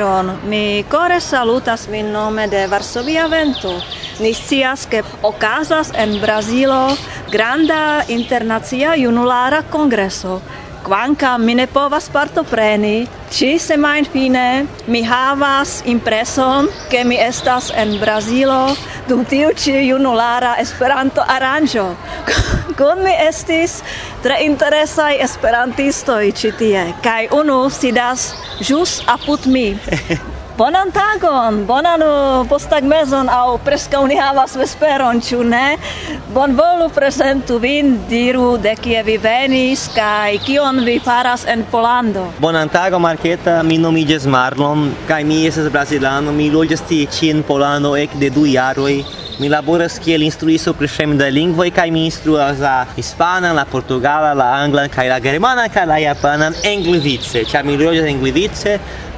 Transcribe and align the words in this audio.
veron. 0.00 0.38
Mi 0.48 0.84
core 0.88 1.20
salutas 1.20 1.88
vin 1.88 2.12
nome 2.12 2.48
de 2.48 2.66
Varsovia 2.66 3.28
Vento. 3.28 3.80
Ni 4.20 4.32
scias, 4.34 4.86
ke 4.86 5.02
okazas 5.22 5.92
en 5.94 6.20
Brazilo 6.20 6.96
granda 7.30 8.04
internacia 8.08 8.96
junulara 8.96 9.62
kongreso. 9.62 10.40
Quanca 10.82 11.38
mi 11.38 11.54
ne 11.54 11.66
povas 11.66 12.08
partopreni, 12.08 13.06
ci 13.30 13.58
semain 13.58 14.04
fine 14.04 14.66
mi 14.86 15.02
havas 15.04 15.82
impreson 15.84 16.68
ke 16.90 17.04
mi 17.04 17.16
estas 17.20 17.70
en 17.76 17.98
Brazilo 18.00 18.74
dum 19.08 19.24
tiu 19.24 19.52
ci 19.52 19.72
junulara 19.72 20.56
Esperanto 20.58 21.20
aranjo. 21.20 21.94
Kun 22.78 23.04
mi 23.04 23.12
estis 23.28 23.82
tre 24.22 24.40
interesaj 24.44 25.20
esperantistoj 25.20 26.32
ci 26.32 26.52
tie 26.52 26.94
kaj 27.02 27.28
unu 27.32 27.68
sidas 27.70 28.49
jus 28.60 29.00
apud 29.06 29.46
mi. 29.46 29.66
Bonan 30.60 30.90
tagon, 30.92 31.62
bonan 31.64 32.02
uh, 32.04 32.44
postagmezon 32.44 33.30
au 33.32 33.54
aŭ 33.54 33.60
preskaŭ 33.64 34.02
ni 34.10 34.18
havas 34.20 34.58
vesperon, 34.60 35.22
ĉu 35.24 35.38
ne? 35.48 35.78
Bonvolu 36.34 36.90
prezentu 36.92 37.56
vin, 37.62 37.94
diru 38.10 38.58
de 38.60 38.74
kie 38.76 39.00
vi 39.06 39.14
venis 39.22 39.86
kaj 39.94 40.36
kion 40.44 40.82
vi 40.84 40.98
faras 41.06 41.46
en 41.48 41.64
Pollando. 41.72 42.26
Bonan 42.44 42.68
tagon, 42.68 43.00
Marketa, 43.00 43.62
mi 43.64 43.80
nomiĝas 43.80 44.28
Marlon 44.28 44.90
kaj 45.08 45.22
mi 45.24 45.40
estas 45.48 45.72
brazilano, 45.72 46.36
mi 46.36 46.50
loĝas 46.52 46.84
tie 46.92 47.08
ĉi 47.08 47.32
en 47.38 47.42
Pollando 47.48 47.96
ekde 47.96 48.28
du 48.36 48.44
jaroj. 48.44 48.98
Mi 49.38 49.48
laboras 49.48 49.98
kiel 49.98 50.22
instruisto 50.22 50.72
pri 50.76 50.88
fremdaj 50.88 51.30
lingvoj 51.32 51.70
kaj 51.72 51.90
mi 51.90 52.04
instruas 52.04 52.58
la 52.60 52.86
hispanan, 52.96 53.54
la 53.56 53.64
portugala, 53.64 54.34
la 54.34 54.48
anglan 54.62 54.88
kaj 54.88 55.08
la 55.08 55.18
germanan 55.20 55.70
kaj 55.72 55.86
la 55.86 55.98
japanan 55.98 56.54
englizice, 56.64 57.44
Ĉar 57.44 57.64
mi 57.64 57.76
loĝas 57.76 58.04
en 58.04 58.20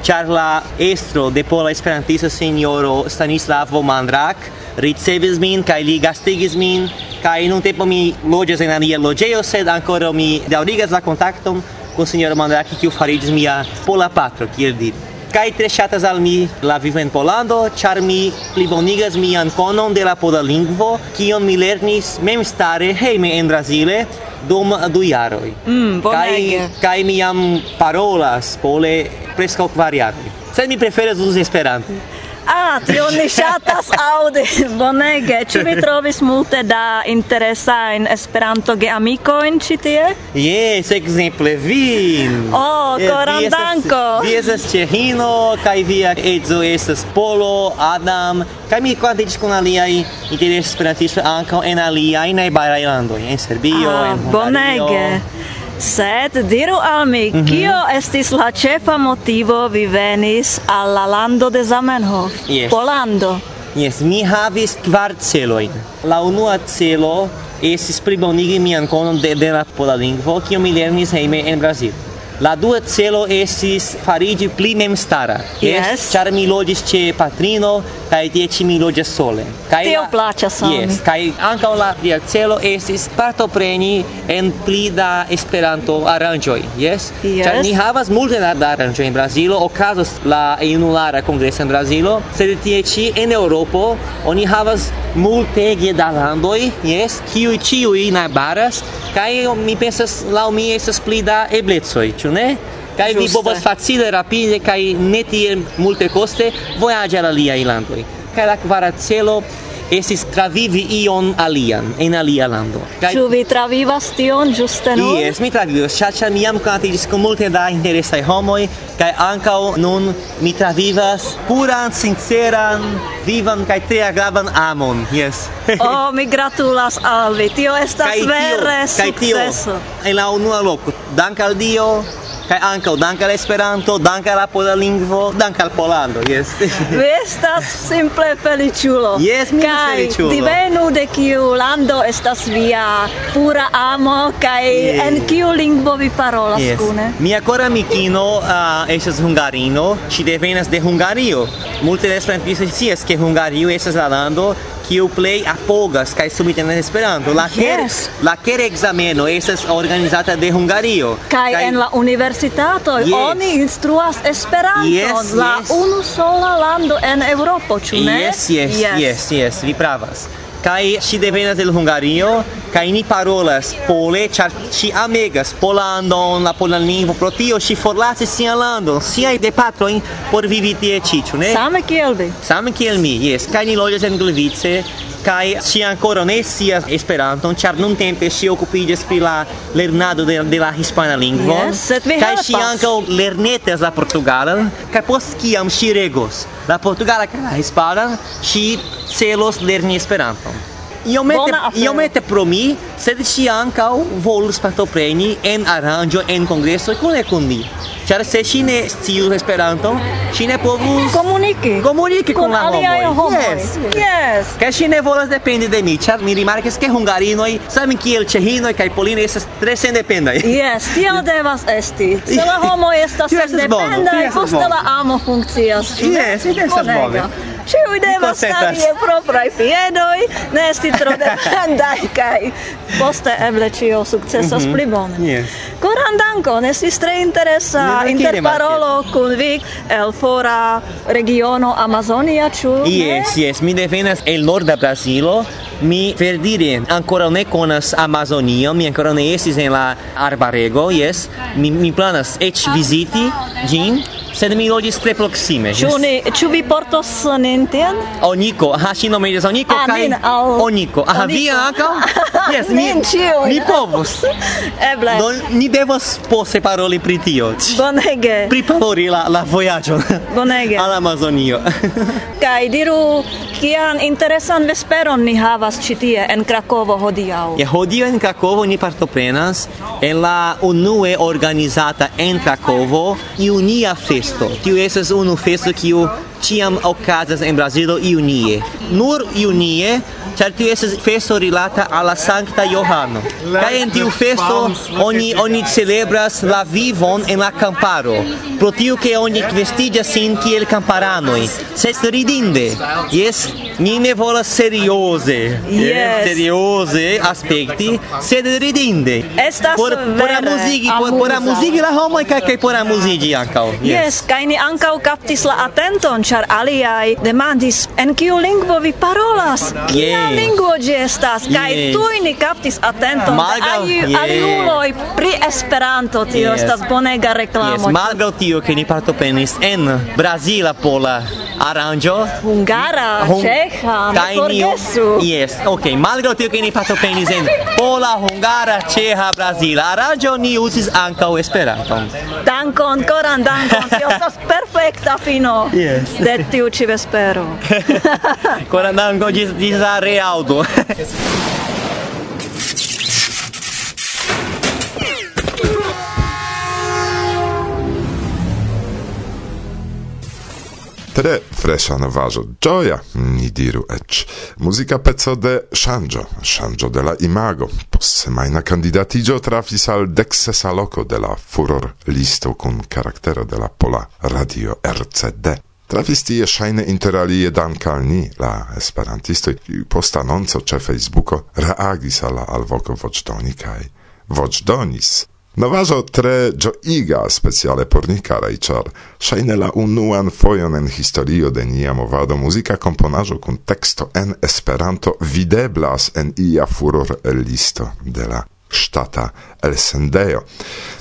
ĉar 0.03 0.29
la 0.29 0.63
estro 0.79 1.31
de 1.31 1.45
pola 1.45 1.71
esperantisto 1.71 2.29
sinjoro 2.29 3.05
Stanislavo 3.09 3.83
Mandrak 3.83 4.37
ricevis 4.77 5.39
min 5.39 5.63
kaj 5.63 5.83
li 5.83 5.99
gastigis 6.03 6.57
min 6.57 6.89
kaj 7.23 7.47
nun 7.49 7.63
tempo 7.63 7.87
mi 7.87 8.15
loĝas 8.25 8.61
en 8.61 8.71
alia 8.71 8.99
loĝejo, 8.99 9.43
sed 9.43 9.69
ankoraŭ 9.69 10.13
mi 10.13 10.43
daŭrigas 10.49 10.91
la 10.91 11.01
kontakton 11.01 11.63
kun 11.97 12.07
sinjoro 12.07 12.35
Mandrak, 12.35 12.75
kiu 12.81 12.91
fariĝis 12.91 13.31
mia 13.31 13.63
pola 13.87 14.09
patro, 14.09 14.49
kiel 14.57 14.75
diri 14.75 15.12
kai 15.33 15.51
tre 15.57 15.69
ŝatas 15.73 16.05
al 16.05 16.21
mi 16.21 16.49
la 16.63 16.77
vivo 16.79 17.01
en 17.01 17.11
Polando, 17.11 17.63
char 17.77 18.01
mi 18.05 18.33
plibonigas 18.55 19.17
mian 19.17 19.51
konon 19.57 19.95
de 19.97 20.05
la 20.05 20.15
pola 20.15 20.43
lingvo, 20.45 20.99
kion 21.17 21.45
mi 21.47 21.57
lernis 21.57 22.19
memstare 22.23 22.93
hejme 23.01 23.33
en 23.39 23.49
Brazile 23.49 24.03
dum 24.49 24.75
du 24.93 25.03
jaroj. 25.07 25.53
Mm, 25.67 26.01
bonege. 26.05 26.59
Kai 26.59 26.81
kai 26.81 27.05
mi 27.05 27.17
jam 27.19 27.41
parolas 27.79 28.57
pole 28.63 28.95
preskaŭ 29.37 29.71
kvar 29.73 29.95
jaroj. 29.95 30.33
Sed 30.53 30.69
mi 30.69 30.77
preferas 30.79 31.19
uzi 31.19 31.41
Esperanton. 31.41 32.01
Ah, 32.47 32.81
tio 32.87 33.07
ni 33.15 33.29
ŝatas 33.31 33.91
aŭdi. 33.95 34.43
Bonege. 34.81 35.39
Ĉu 35.53 35.63
vi 35.67 35.75
trovis 35.85 36.21
multe 36.25 36.63
da 36.67 37.03
interesajn 37.07 38.09
Esperanto-geamikojn 38.11 39.61
ĉi 39.63 39.77
tie? 39.83 40.09
Jes, 40.35 40.91
ekzemple 40.97 41.55
vin. 41.63 42.39
Oh, 42.51 42.99
koran 42.99 43.47
danko. 43.53 44.03
Vi 44.27 44.35
estas 44.41 44.67
ĉeĥino 44.73 45.31
kaj 45.65 45.79
via 45.89 46.15
edzo 46.17 46.63
estas 46.67 47.07
Polo, 47.15 47.73
Adam, 47.79 48.43
kaj 48.71 48.81
mi 48.81 48.97
konatiĝis 48.99 49.39
kun 49.43 49.55
aliaj 49.55 49.91
interesaj 49.95 50.61
esperantistoj 50.63 51.25
ankaŭ 51.29 51.63
en 51.69 51.79
aliaj 51.79 52.29
najbaraj 52.39 52.85
landoj, 52.87 53.23
en 53.23 53.39
Serbio, 53.39 53.91
ah, 53.91 54.13
en 54.13 54.25
Hungario. 54.27 54.89
Bonege. 54.89 55.62
Sed 55.79 56.37
diru 56.49 56.77
al 56.77 57.07
mi, 57.07 57.31
mm 57.31 57.41
-hmm. 57.41 57.49
kio 57.49 57.97
estis 57.97 58.31
la 58.31 58.51
ĉefa 58.53 58.99
motivo 58.99 59.69
vi 59.69 59.87
venis 59.87 60.61
al 60.67 60.95
la 60.95 61.07
lando 61.07 61.51
de 61.51 61.63
Zamenhof, 61.63 62.33
yes. 62.49 62.71
Polando? 62.71 63.39
Yes, 63.75 64.01
mi 64.01 64.23
havis 64.25 64.77
kvar 64.85 65.15
celojn. 65.21 65.71
La 66.05 66.21
unua 66.21 66.59
celo 66.67 67.29
estis 67.63 68.01
plibonigi 68.01 68.59
mian 68.59 68.87
konon 68.87 69.21
de, 69.21 69.35
de 69.35 69.53
la 69.53 69.65
pola 69.65 69.97
lingvo, 69.97 70.41
kiu 70.41 70.61
mi 70.61 70.73
lernis 70.73 71.11
hejme 71.11 71.49
en 71.51 71.59
Brazilo. 71.59 72.12
La 72.43 72.57
dua 72.57 72.81
celo 72.81 73.27
estis 73.31 73.93
farigi 74.03 74.49
pli 74.49 74.73
memstara. 74.75 75.37
Yes. 75.63 76.09
Ĉar 76.11 76.27
yes, 76.27 76.35
mi 76.35 76.49
loĝis 76.51 76.81
ĉe 76.91 77.03
patrino 77.15 77.71
kaj 78.11 78.23
tie 78.35 78.49
ĉi 78.51 78.67
mi 78.67 78.79
loĝas 78.83 79.13
sole. 79.15 79.45
Kaj 79.71 79.83
Tio 79.87 80.01
plaĉas 80.11 80.57
al 80.67 80.75
yes, 80.75 80.97
mi. 80.97 81.05
Kaj 81.07 81.21
ankaŭ 81.53 81.71
la 81.79 81.93
lia 82.03 82.19
celo 82.33 82.57
estis 82.73 83.05
partopreni 83.15 83.93
en 84.37 84.51
pli 84.67 84.89
da 84.97 85.11
Esperanto 85.31 86.01
aranĝoj. 86.15 86.59
Yes. 86.83 87.13
yes. 87.23 87.47
Ĉar 87.47 87.61
ni 87.63 87.77
havas 87.79 88.11
multe 88.11 88.43
da 88.43 88.73
aranĝoj 88.73 89.07
en 89.07 89.15
Brazilo, 89.15 89.63
okazas 89.69 90.17
la 90.27 90.59
junulara 90.67 91.23
kongreso 91.23 91.63
en 91.63 91.71
Brazilo, 91.71 92.19
sed 92.35 92.57
tie 92.67 92.83
ĉi 92.83 93.13
en 93.23 93.39
Eŭropo 93.39 93.85
oni 94.27 94.51
havas 94.51 94.91
multege 95.15 95.93
da 95.93 96.11
landoj, 96.11 96.71
jes, 96.85 97.19
kiuj 97.33 97.59
ĉiuj 97.59 98.05
najbaras, 98.15 98.83
kaj 99.15 99.33
mi 99.59 99.77
pensas 99.77 100.23
laŭ 100.33 100.51
mi 100.51 100.71
estas 100.75 101.01
pli 101.01 101.23
da 101.23 101.47
eblecoj, 101.51 102.07
ĉu 102.19 102.33
ne? 102.33 102.47
Kaj 102.97 103.13
vi 103.17 103.29
povas 103.33 103.63
facile, 103.65 104.11
rapide 104.13 104.59
kaj 104.61 104.81
ne 105.01 105.23
tiel 105.25 105.63
multe 105.79 106.09
koste 106.13 106.51
vojaĝi 106.81 107.19
al 107.21 107.31
aliaj 107.33 107.61
landoj. 107.65 108.03
Kaj 108.37 108.47
la 108.49 108.57
kvara 108.61 108.93
celo 108.97 109.41
estis 109.93 110.25
travivi 110.35 110.83
ion 111.03 111.35
alian 111.39 111.93
en 111.99 112.15
alia 112.15 112.49
lando. 112.49 112.81
Kaj 113.01 113.13
Ĉu 113.15 113.27
vi 113.33 113.43
travivas 113.49 114.11
tion 114.17 114.53
ĝuste 114.57 114.97
nun? 114.97 115.19
Yes, 115.21 115.41
mi 115.45 115.51
travivas, 115.53 115.97
ĉar 115.99 116.17
ĉar 116.17 116.33
mi 116.33 116.45
jam 116.47 116.59
konatiĝis 116.63 117.07
kun 117.11 117.21
multe 117.21 117.51
da 117.53 117.69
interesaj 117.75 118.23
homoj 118.27 118.67
kaj 118.99 119.11
ankaŭ 119.27 119.59
nun 119.83 120.09
mi 120.41 120.53
travivas 120.57 121.33
puran, 121.49 121.93
sinceran, 121.93 122.87
vivan 123.27 123.67
kaj 123.69 123.81
tre 123.89 124.03
agravan 124.09 124.49
amon. 124.65 125.07
yes. 125.13 125.47
oh, 125.81 126.11
mi 126.13 126.27
gratulas 126.27 126.99
al 127.03 127.35
vi. 127.35 127.51
Tio 127.53 127.77
estas 127.77 128.09
kaj 128.09 128.27
vere 128.33 128.81
tio, 128.87 129.07
sukceso. 129.07 129.77
Kaj 129.79 130.03
tio 130.03 130.11
en 130.11 130.17
la 130.17 130.31
unua 130.31 130.61
loko. 130.63 130.93
Dank 131.17 131.41
al 131.41 131.55
Dio 131.55 132.03
kaj 132.53 132.59
ankaŭ 132.69 132.93
dank 133.01 133.23
al 133.25 133.31
Esperanto, 133.33 133.95
dank 133.99 134.27
al 134.29 134.37
la 134.37 134.47
pola 134.47 134.75
lingvo, 134.77 135.21
dank 135.39 135.61
al 135.65 135.71
Polando, 135.73 136.21
yes 136.29 136.51
Vi 137.01 137.07
estas 137.23 137.65
simple 137.89 138.35
feliĉulo. 138.43 139.15
Jes, 139.25 139.53
mi 139.53 139.63
estas 139.63 139.87
feliĉulo. 139.93 140.29
Kaj 140.29 140.37
divenu 140.37 140.83
de 140.93 141.07
kiu 141.15 141.47
lando 141.57 142.03
estas 142.05 142.45
via 142.53 142.85
pura 143.33 143.69
amo 143.73 144.17
kaj 144.43 144.69
yes. 144.69 145.01
en 145.07 145.21
kiu 145.31 145.55
lingvo 145.57 145.97
vi 145.97 146.11
parolas 146.17 146.61
yes. 146.61 146.77
kune? 146.81 147.09
Mia 147.19 147.41
kora 147.41 147.71
amikino 147.73 148.25
uh, 148.43 148.93
estas 148.93 149.23
hungarino, 149.25 149.87
ŝi 150.13 150.29
devenas 150.29 150.69
de 150.69 150.81
Hungario. 150.81 151.47
Multe 151.83 152.09
de 152.09 152.21
esperantistoj 152.21 152.69
scias 152.69 153.07
ke 153.09 153.17
Hungario 153.17 153.73
estas 153.73 153.97
la 153.97 154.11
lando 154.13 154.53
kiu 154.93 155.09
plej 155.09 155.45
apogas 155.49 156.13
kaj 156.15 156.29
subtenas 156.31 156.77
Esperanto. 156.77 157.33
La 157.33 157.47
ker 157.49 157.81
yes. 157.81 158.11
la 158.23 158.35
ker 158.37 158.61
ekzameno 158.61 159.25
estas 159.29 159.65
organizata 159.73 160.37
de 160.37 160.51
Hungario. 160.53 161.15
Kaj 161.33 161.57
en 161.63 161.79
la 161.81 161.89
universitato 161.97 162.99
yes. 162.99 163.15
oni 163.17 163.55
instruas 163.63 164.21
Esperanton, 164.25 164.93
yes, 164.93 165.33
la 165.33 165.57
yes. 165.61 165.73
unu 165.73 166.03
sola 166.05 166.57
lando 166.61 166.99
en 167.03 167.25
Eŭropo, 167.31 167.81
ĉu 167.81 168.05
ne? 168.05 168.21
Yes, 168.27 168.51
yes, 168.51 168.81
yes, 168.85 169.01
yes, 169.01 169.29
yes, 169.33 169.63
vi 169.65 169.75
pravas 169.75 170.29
kai 170.63 170.99
si 171.01 171.19
devenas 171.19 171.59
el 171.59 171.71
Hungario 171.71 172.45
kai 172.73 172.93
ni 172.93 173.03
parolas 173.05 173.75
pole 173.87 174.29
char 174.31 174.51
si 174.71 174.91
amegas 174.93 175.53
polandon 175.61 176.45
la 176.45 176.53
polan 176.53 176.87
lingvo. 176.87 177.15
Pro 177.15 177.31
tio 177.31 177.59
si 177.61 177.75
forlasis 177.75 178.31
sian 178.31 178.59
landon 178.59 179.01
siaj 179.01 179.39
gepatrojn 179.43 180.01
por 180.31 180.47
vivi 180.47 180.75
tie 180.75 181.01
ĉi 181.01 181.23
ĉu 181.29 181.41
ne? 181.43 181.53
Same 181.53 181.83
kiel 181.83 182.15
vi. 182.15 182.31
Same 182.43 182.73
kiel 182.73 182.99
mi 182.99 183.19
yes. 183.27 183.49
Kaj 183.53 183.67
ni 183.67 183.77
loĝas 183.77 184.07
en 184.09 184.17
Glivice 184.19 184.83
kai 185.23 185.57
si 185.63 185.83
ancora 185.83 186.25
ne 186.25 186.41
sia 186.43 186.81
Esperanton 186.97 187.55
ĉar 187.59 187.79
nuntempe 187.81 188.31
si 188.31 188.51
okupiĝas 188.51 189.05
pri 189.09 189.21
la 189.23 189.35
lernado 189.79 190.27
de, 190.29 190.41
de 190.51 190.59
la 190.63 190.73
hispana 190.75 191.17
lingvo 191.21 191.59
yes, 191.61 192.03
kaj 192.07 192.35
si 192.43 192.59
ankaŭ 192.59 192.95
lernetas 193.09 193.85
la 193.85 193.93
portugalan 193.95 194.71
kaj 194.93 195.05
post 195.07 195.39
kiam 195.43 195.71
si 195.71 195.93
regos 195.95 196.45
la 196.69 196.81
portugala 196.83 197.31
kaj 197.31 197.47
la 197.47 197.57
hispana 197.57 198.11
si 198.43 198.67
celos 199.07 199.63
lerni 199.63 199.97
Esperanton 200.01 200.72
iomete 201.07 201.53
iomete 201.75 202.21
pro 202.21 202.45
mi, 202.45 202.77
sed 202.99 203.23
ŝi 203.27 203.49
ankaŭ 203.51 203.95
volus 204.25 204.61
partopreni 204.63 205.37
en 205.43 205.67
aranĝo 205.67 206.23
en 206.29 206.47
kongreso 206.47 206.95
kune 207.01 207.25
kun 207.29 207.49
mi. 207.49 207.63
Ĉar 208.03 208.25
se 208.27 208.41
ŝi 208.45 208.61
ne 208.67 208.77
scius 208.91 209.31
Esperanton, 209.37 209.99
ŝi 210.35 210.49
ne 210.51 210.57
povus 210.59 211.13
komuniki 211.15 211.77
komuniki 211.85 212.35
kun 212.35 212.51
la 212.51 212.65
homoj. 213.15 213.39
Yes. 213.39 213.69
Yes. 213.95 214.51
Kaj 214.61 214.73
ŝi 214.79 214.89
ne 214.91 215.01
volas 215.07 215.31
dependi 215.31 215.69
de 215.71 215.83
mi, 215.87 215.95
ĉar 216.03 216.23
mi 216.27 216.35
rimarkis 216.35 216.79
ke 216.83 216.91
hungarinoj 216.91 217.53
same 217.71 217.97
kiel 218.03 218.27
ĉehinoj 218.35 218.75
kaj 218.79 218.91
polinoj 218.97 219.25
estas 219.29 219.47
tre 219.61 219.77
sendependaj. 219.79 220.43
Yes, 220.43 220.91
tio 220.97 221.23
devas 221.31 221.63
esti. 221.77 222.11
Se 222.27 222.43
la 222.43 222.59
homo 222.67 222.91
estas 222.93 223.31
sendependaj, 223.31 224.31
poste 224.35 224.67
la 224.75 224.83
amo 224.99 225.21
funkcias. 225.25 225.97
Yes, 226.03 226.47
estas 226.57 226.87
bone. 226.87 227.52
Ciu 227.73 227.99
devas 228.01 228.39
stavi 228.39 228.77
je 228.77 228.93
propraj 229.01 229.51
piedoj, 229.57 230.19
ne 230.53 230.71
esti 230.71 230.93
tro 230.99 231.15
dependaj, 231.25 231.99
kai 232.15 232.53
poste 232.99 233.33
eble 233.49 233.71
cio 233.71 234.05
sukcesas 234.05 234.63
mm 234.63 234.69
-hmm. 234.69 234.75
pli 234.75 234.87
bone. 234.87 235.17
Yes. 235.33 235.47
Koran 235.81 236.19
dankon, 236.19 236.65
estis 236.65 236.99
tre 236.99 237.21
interesa 237.21 238.05
interparolo 238.09 239.05
kun 239.13 239.37
vi 239.37 239.61
el 239.89 240.13
fora 240.13 240.81
regiono 241.09 241.75
Amazonia, 241.77 242.51
ĉu? 242.51 242.73
Yes, 242.87 243.37
yes, 243.37 243.61
mi 243.61 243.75
devenas 243.75 244.19
el 244.25 244.45
norda 244.45 244.77
brasilo 244.77 245.45
Mi 245.83 246.15
per 246.17 246.39
dire 246.39 246.83
ancora 246.89 247.29
ne 247.29 247.45
conas 247.45 247.93
Amazonio, 247.93 248.73
mi 248.73 248.87
ancora 248.87 249.13
ne 249.13 249.35
estis 249.35 249.57
en 249.57 249.73
la 249.73 249.97
arbarego, 250.15 250.91
yes. 250.91 251.29
Mi 251.57 251.71
mi 251.71 251.91
planas 251.93 252.37
ec 252.39 252.69
visiti 252.73 253.31
gin, 253.67 253.99
sed 254.33 254.55
mi 254.55 254.69
logis 254.69 254.99
tre 254.99 255.15
proksime. 255.15 255.73
Ciu, 255.75 255.97
ne 255.99 256.23
ciu 256.33 256.49
vi 256.51 256.63
portos 256.63 257.11
nenten? 257.39 257.99
Onico, 258.23 258.71
ha 258.79 258.93
ŝi 258.95 259.11
nomiĝas 259.11 259.49
Onico, 259.51 259.75
ah, 259.75 259.87
kaj 259.91 260.07
al... 260.23 260.55
Onico. 260.63 261.05
Ah, 261.07 261.25
via 261.27 261.59
anca? 261.67 261.91
Yes, 262.53 262.71
mi 262.77 262.87
ciu, 263.03 263.43
Ni 263.49 263.61
povos. 263.67 264.23
Eble. 264.93 265.17
Do 265.19 265.33
ni 265.51 265.69
devos 265.69 266.19
pose 266.29 266.61
paroli 266.61 266.99
pri 266.99 267.19
tio. 267.19 267.53
Bonege. 267.77 268.47
Priparoli 268.49 269.09
la 269.11 269.25
la 269.29 269.43
vojaĝon. 269.51 270.03
Bonege. 270.39 270.79
Al 270.79 270.95
Amazonio. 271.01 271.61
kai 272.43 272.69
diru 272.69 273.23
kian 273.61 274.01
interesan 274.03 274.67
vesperon 274.67 275.23
ni 275.25 275.37
havas 275.39 275.72
citie 275.73 275.83
ĉi 275.83 275.99
tie 276.01 276.27
en 276.29 276.45
Krakovo 276.45 276.97
hodiaŭ? 276.99 277.57
Ja, 277.61 277.67
hodiaŭ 277.69 278.09
en 278.09 278.19
Krakovo 278.21 278.65
ni 278.67 278.79
partoprenas 278.79 279.69
en 280.03 280.21
la 280.21 280.57
unue 280.63 281.17
organizata 281.19 282.09
en 282.19 282.41
Krakovo 282.41 283.17
Junia 283.39 283.95
Festo. 283.95 284.51
Tiu 284.65 284.77
estas 284.77 285.11
unu 285.11 285.37
festo 285.37 285.73
kiu 285.73 286.07
tiam 286.43 286.79
okazas 286.83 287.43
en 287.43 287.57
Brazilo 287.57 287.99
iunie. 287.99 288.61
Nur 288.91 289.25
iunie, 289.37 290.01
ĉar 290.39 290.53
tiu 290.57 290.71
estas 290.73 290.97
festo 291.05 291.39
rilata 291.39 291.87
al 291.91 292.07
la 292.07 292.17
Sankta 292.17 292.65
Johano. 292.65 293.23
Kaj 293.53 293.83
en 293.83 293.91
tiu 293.95 294.11
festo 294.11 294.71
oni 295.05 295.33
oni 295.39 295.63
celebras 295.75 296.43
la 296.43 296.65
vivon 296.65 297.25
en 297.29 297.39
la 297.39 297.51
kamparo. 297.51 298.17
Pro 298.59 298.71
tiu 298.71 298.97
ke 298.97 299.17
oni 299.19 299.45
vestiĝas 299.55 300.13
sin 300.17 300.37
kiel 300.43 300.67
kamparanoj. 300.67 301.41
Sed 301.77 302.03
ridinde, 302.11 302.73
jes 303.13 303.47
ni 303.79 303.99
ne 303.99 304.15
volas 304.15 304.47
serioze, 304.47 305.59
yes. 305.71 306.25
serioze 306.29 307.21
aspekti, 307.23 307.99
sed 308.23 308.47
ridinde. 308.47 309.23
Estas 309.49 309.77
por, 309.77 309.97
por 310.19 310.31
amuzigi, 310.31 310.91
por, 310.99 311.19
por 311.19 311.33
amuzigi 311.33 311.81
la 311.81 311.93
homoj 311.93 312.25
kaj 312.25 312.41
kaj 312.41 312.59
por 312.61 312.77
amuzigi 312.77 313.35
ankaŭ. 313.37 313.67
Yes, 313.73 313.93
yes 313.93 314.21
kaj 314.29 314.47
ni 314.47 314.59
ankaŭ 314.59 314.99
kaptis 315.03 315.45
la 315.45 315.57
atenton, 315.67 316.23
ĉar 316.23 316.47
aliaj 316.49 317.15
demandis 317.25 317.89
en 317.97 318.15
kiu 318.15 318.39
lingvo 318.39 318.79
vi 318.79 318.93
parolas? 318.93 319.69
Kia 319.93 320.29
yes. 320.29 320.37
lingvo 320.41 320.75
ĝi 320.79 320.95
estas? 321.05 321.49
Kaj 321.53 321.73
yes. 321.75 321.97
tuj 321.97 322.21
ni 322.25 322.35
kaptis 322.35 322.79
atenton. 322.83 323.37
Malgaŭ 323.37 323.81
yes. 323.89 324.17
aliuloj 324.23 324.93
pri 325.17 325.33
Esperanto, 325.49 326.25
tio 326.25 326.53
yes. 326.53 326.63
estas 326.63 326.85
bonega 326.89 327.33
reklamo. 327.33 327.89
Yes. 327.89 327.97
Malgraŭ 327.99 328.31
tio, 328.39 328.61
ke 328.61 328.75
ni 328.75 328.85
partoprenis 328.89 329.57
en 329.63 329.89
Brazila 330.17 330.75
pola 330.75 331.21
aranĝo? 331.63 332.15
Hungara 332.43 333.09
hung... 333.29 333.45
ĉeĥa 333.45 333.99
kaj 334.17 334.35
ni 334.51 334.59
jes 335.29 335.57
okej 335.61 335.73
okay. 335.75 335.97
malgraŭ 336.05 336.35
tio 336.39 336.51
ke 336.53 336.63
ni 336.65 336.73
partoprenis 336.75 337.31
en 337.35 337.49
pola 337.77 338.13
hungara 338.25 338.79
ĉeĥa 338.95 339.29
brazila 339.37 339.87
aranĝo 339.95 340.35
ni 340.43 340.57
uzis 340.59 340.91
ankaŭ 341.03 341.31
esperanton. 341.43 342.09
Dankon 342.49 343.05
koran 343.09 343.47
dankon. 343.47 343.89
Tio 343.95 344.11
estas 344.17 344.41
perfekta 344.49 345.17
fino 345.23 345.55
yes. 345.77 346.19
de 346.19 346.39
tiu 346.51 346.71
ĉi 346.71 346.91
vespero 346.91 347.47
koran 348.73 348.99
dankon 348.99 349.33
ĝis 349.39 349.57
ĝis 349.63 349.79
la 349.83 349.97
reaŭdo. 350.03 350.63
Tre 361.13 361.52
fresha 361.63 361.97
novajo 361.99 362.45
gioia 362.61 362.99
ni 363.15 363.51
diru 363.51 363.85
ecz 363.97 364.25
musica 364.57 364.99
pezzo 364.99 365.35
de 365.35 365.55
shangio 365.73 366.25
shangio 366.43 366.89
de 366.89 367.03
la 367.03 367.17
imago 367.21 367.69
possemajna 367.91 368.63
candidatigio 368.63 369.39
trafis 369.39 369.89
al 369.89 370.07
deksesa 370.15 370.73
loko 370.73 371.05
de 371.05 371.19
la 371.19 371.37
furor 371.51 371.93
listo 372.07 372.55
kun 372.55 372.83
karaktero 372.89 373.45
de 373.45 373.59
la 373.59 373.69
pola 373.69 374.07
radio 374.21 374.75
RCD 374.83 375.47
Trafis 375.93 376.23
tie 376.25 376.47
ŝajne 376.49 376.87
interalie 376.89 377.51
dank' 377.53 377.87
al 377.91 378.07
ni, 378.09 378.23
la 378.41 378.53
esperantistoj, 378.81 379.53
post 379.93 380.17
anonco 380.17 380.63
ĉe 380.65 380.79
Facebooko 380.81 381.43
reagis 381.67 382.23
al 382.23 382.39
la 382.39 382.47
alvoko 382.49 382.97
voĉdoni 383.03 383.53
kaj 383.53 383.83
voĉdonis. 384.39 385.11
Novazo 385.55 386.03
tre 386.03 386.53
gioiga 386.57 387.27
speciale 387.29 387.85
por 387.85 388.09
ni 388.09 388.15
i 388.51 388.57
ĉar 388.57 388.89
ŝajne 389.21 389.57
la 389.57 389.69
unuan 389.75 390.31
fojon 390.31 390.75
en 390.75 390.89
historio 390.89 391.51
de 391.51 391.65
nia 391.65 391.93
movado 391.93 392.37
muzika 392.37 392.77
komponaĵo 392.77 393.39
kun 393.39 393.59
teksto 393.67 394.09
en 394.15 394.35
Esperanto 394.43 395.13
videblas 395.21 396.11
en 396.15 396.33
ia 396.39 396.67
furor 396.67 397.17
listo 397.25 397.91
de 398.05 398.27
la 398.27 398.43
ŝtata 398.73 399.29
elsendejo. 399.63 400.41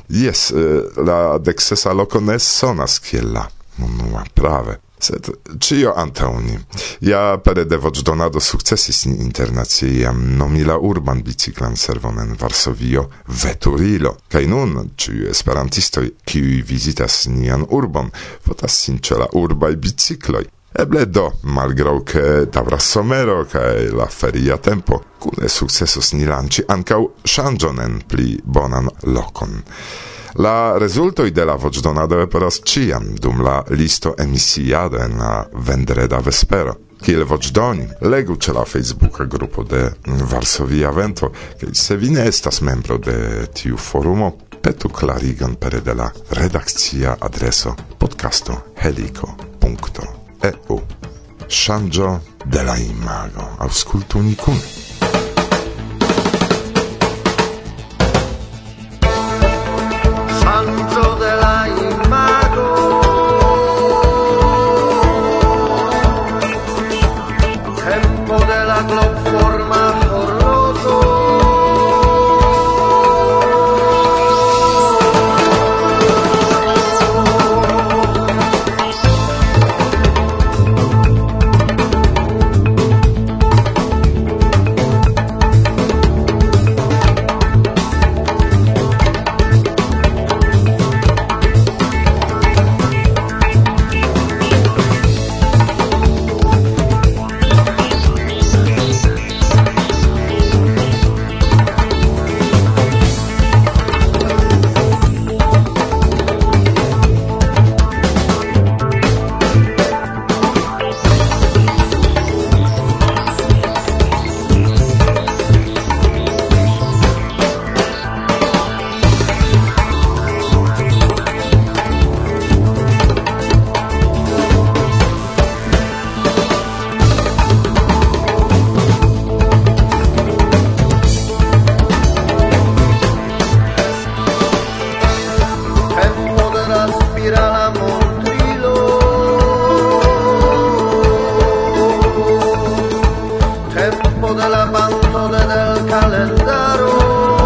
Jes, 0.09 0.51
eh, 0.51 0.81
la 0.97 1.37
deksesa 1.37 1.93
loko 1.93 2.19
ne 2.19 2.39
sonas 2.39 2.99
kiel 2.99 3.31
la 3.33 3.47
unua 3.79 4.25
prave 4.33 4.79
sed 5.03 5.29
cio 5.59 5.93
antauni. 5.97 6.57
Ja 7.01 7.37
pere 7.43 7.65
de 7.65 7.77
voĉdonado 7.81 8.39
sukcesis 8.39 9.05
ni 9.09 9.17
internacie 9.25 9.91
jam 10.01 10.21
nomi 10.37 10.63
la 10.63 10.77
urban 10.77 11.23
biciklan 11.25 11.75
servon 11.75 12.19
en 12.19 12.35
Varsovio 12.39 13.07
veturilo. 13.43 14.15
Kaj 14.31 14.45
nun 14.47 14.77
ĉiuj 14.97 15.29
esperantistoj, 15.33 16.07
kiuj 16.25 16.61
vizitas 16.67 17.25
nian 17.27 17.65
urbon, 17.69 18.11
fotas 18.45 18.79
sin 18.85 18.99
ĉe 18.99 19.21
la 19.23 19.29
urbaj 19.33 19.75
bicikloj. 19.75 20.45
Eble 20.79 21.03
do, 21.11 21.25
malgraŭ 21.43 21.97
ke 22.07 22.21
daŭras 22.47 22.85
somero 22.93 23.41
kaj 23.51 23.89
la 23.91 24.05
feria 24.07 24.55
tempo, 24.57 25.01
kune 25.19 25.49
sukcesos 25.51 26.13
ni 26.15 26.23
lanĉi 26.29 26.63
ankaŭ 26.71 27.01
ŝanĝon 27.33 27.81
en 27.83 27.99
pli 28.07 28.37
bonan 28.43 28.87
lokon. 29.03 29.59
La 30.35 30.77
rezultoj 30.77 31.31
de 31.31 31.45
la 31.45 31.57
voĉdonado 31.59 32.21
aperas 32.23 32.61
ĉiam 32.63 33.15
dum 33.19 33.41
la 33.43 33.57
listo 33.69 34.13
emisiado 34.17 35.01
en 35.03 35.17
la 35.19 35.45
vendreda 35.51 36.21
vespero. 36.23 36.75
Kiel 37.01 37.25
voĉdoni, 37.27 37.87
legu 38.05 38.35
ĉe 38.37 38.53
la 38.53 38.63
Facebooka 38.65 39.25
grupo 39.25 39.63
de 39.63 39.89
Varsovia 40.05 40.91
Vento, 40.95 41.31
kaj 41.59 41.73
se 41.75 41.97
vi 41.97 42.11
ne 42.13 42.27
estas 42.29 42.61
membro 42.61 42.97
de 42.97 43.47
tiu 43.53 43.77
forumo, 43.77 44.31
petu 44.61 44.89
klarigon 44.89 45.55
pere 45.55 45.81
de 45.81 45.93
la 45.97 46.11
redakcia 46.37 47.17
adreso 47.19 47.75
podcasto 47.97 48.61
helico.eu. 48.83 50.79
Ŝanĝo 51.49 52.13
de 52.45 52.63
la 52.63 52.77
Imago, 52.77 53.49
auscultu 53.59 54.19
unicum. 54.19 54.61
l'abbandono 144.51 145.27
del 145.29 145.85
calendario 145.85 147.40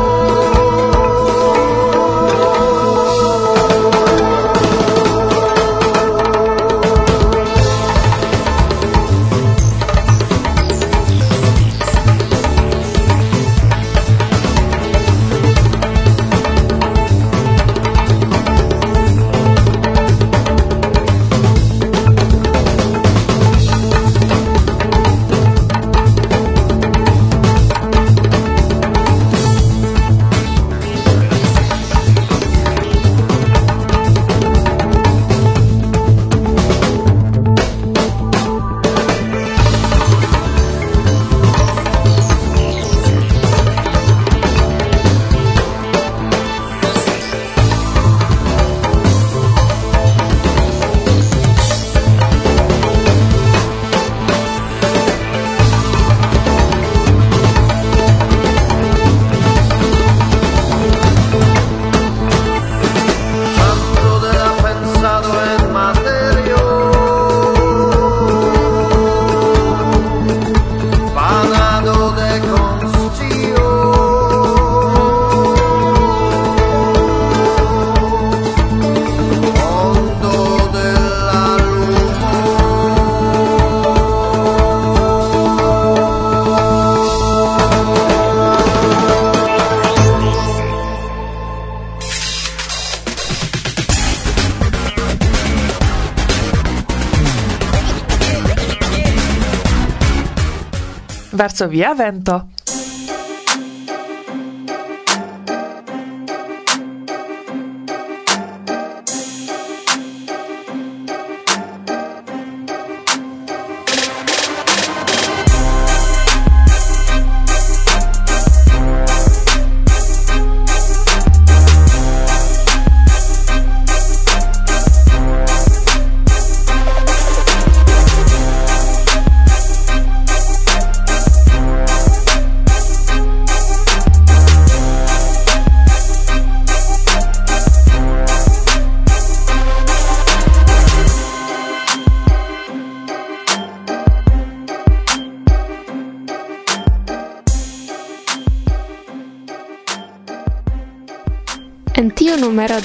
soviavento 101.56 102.50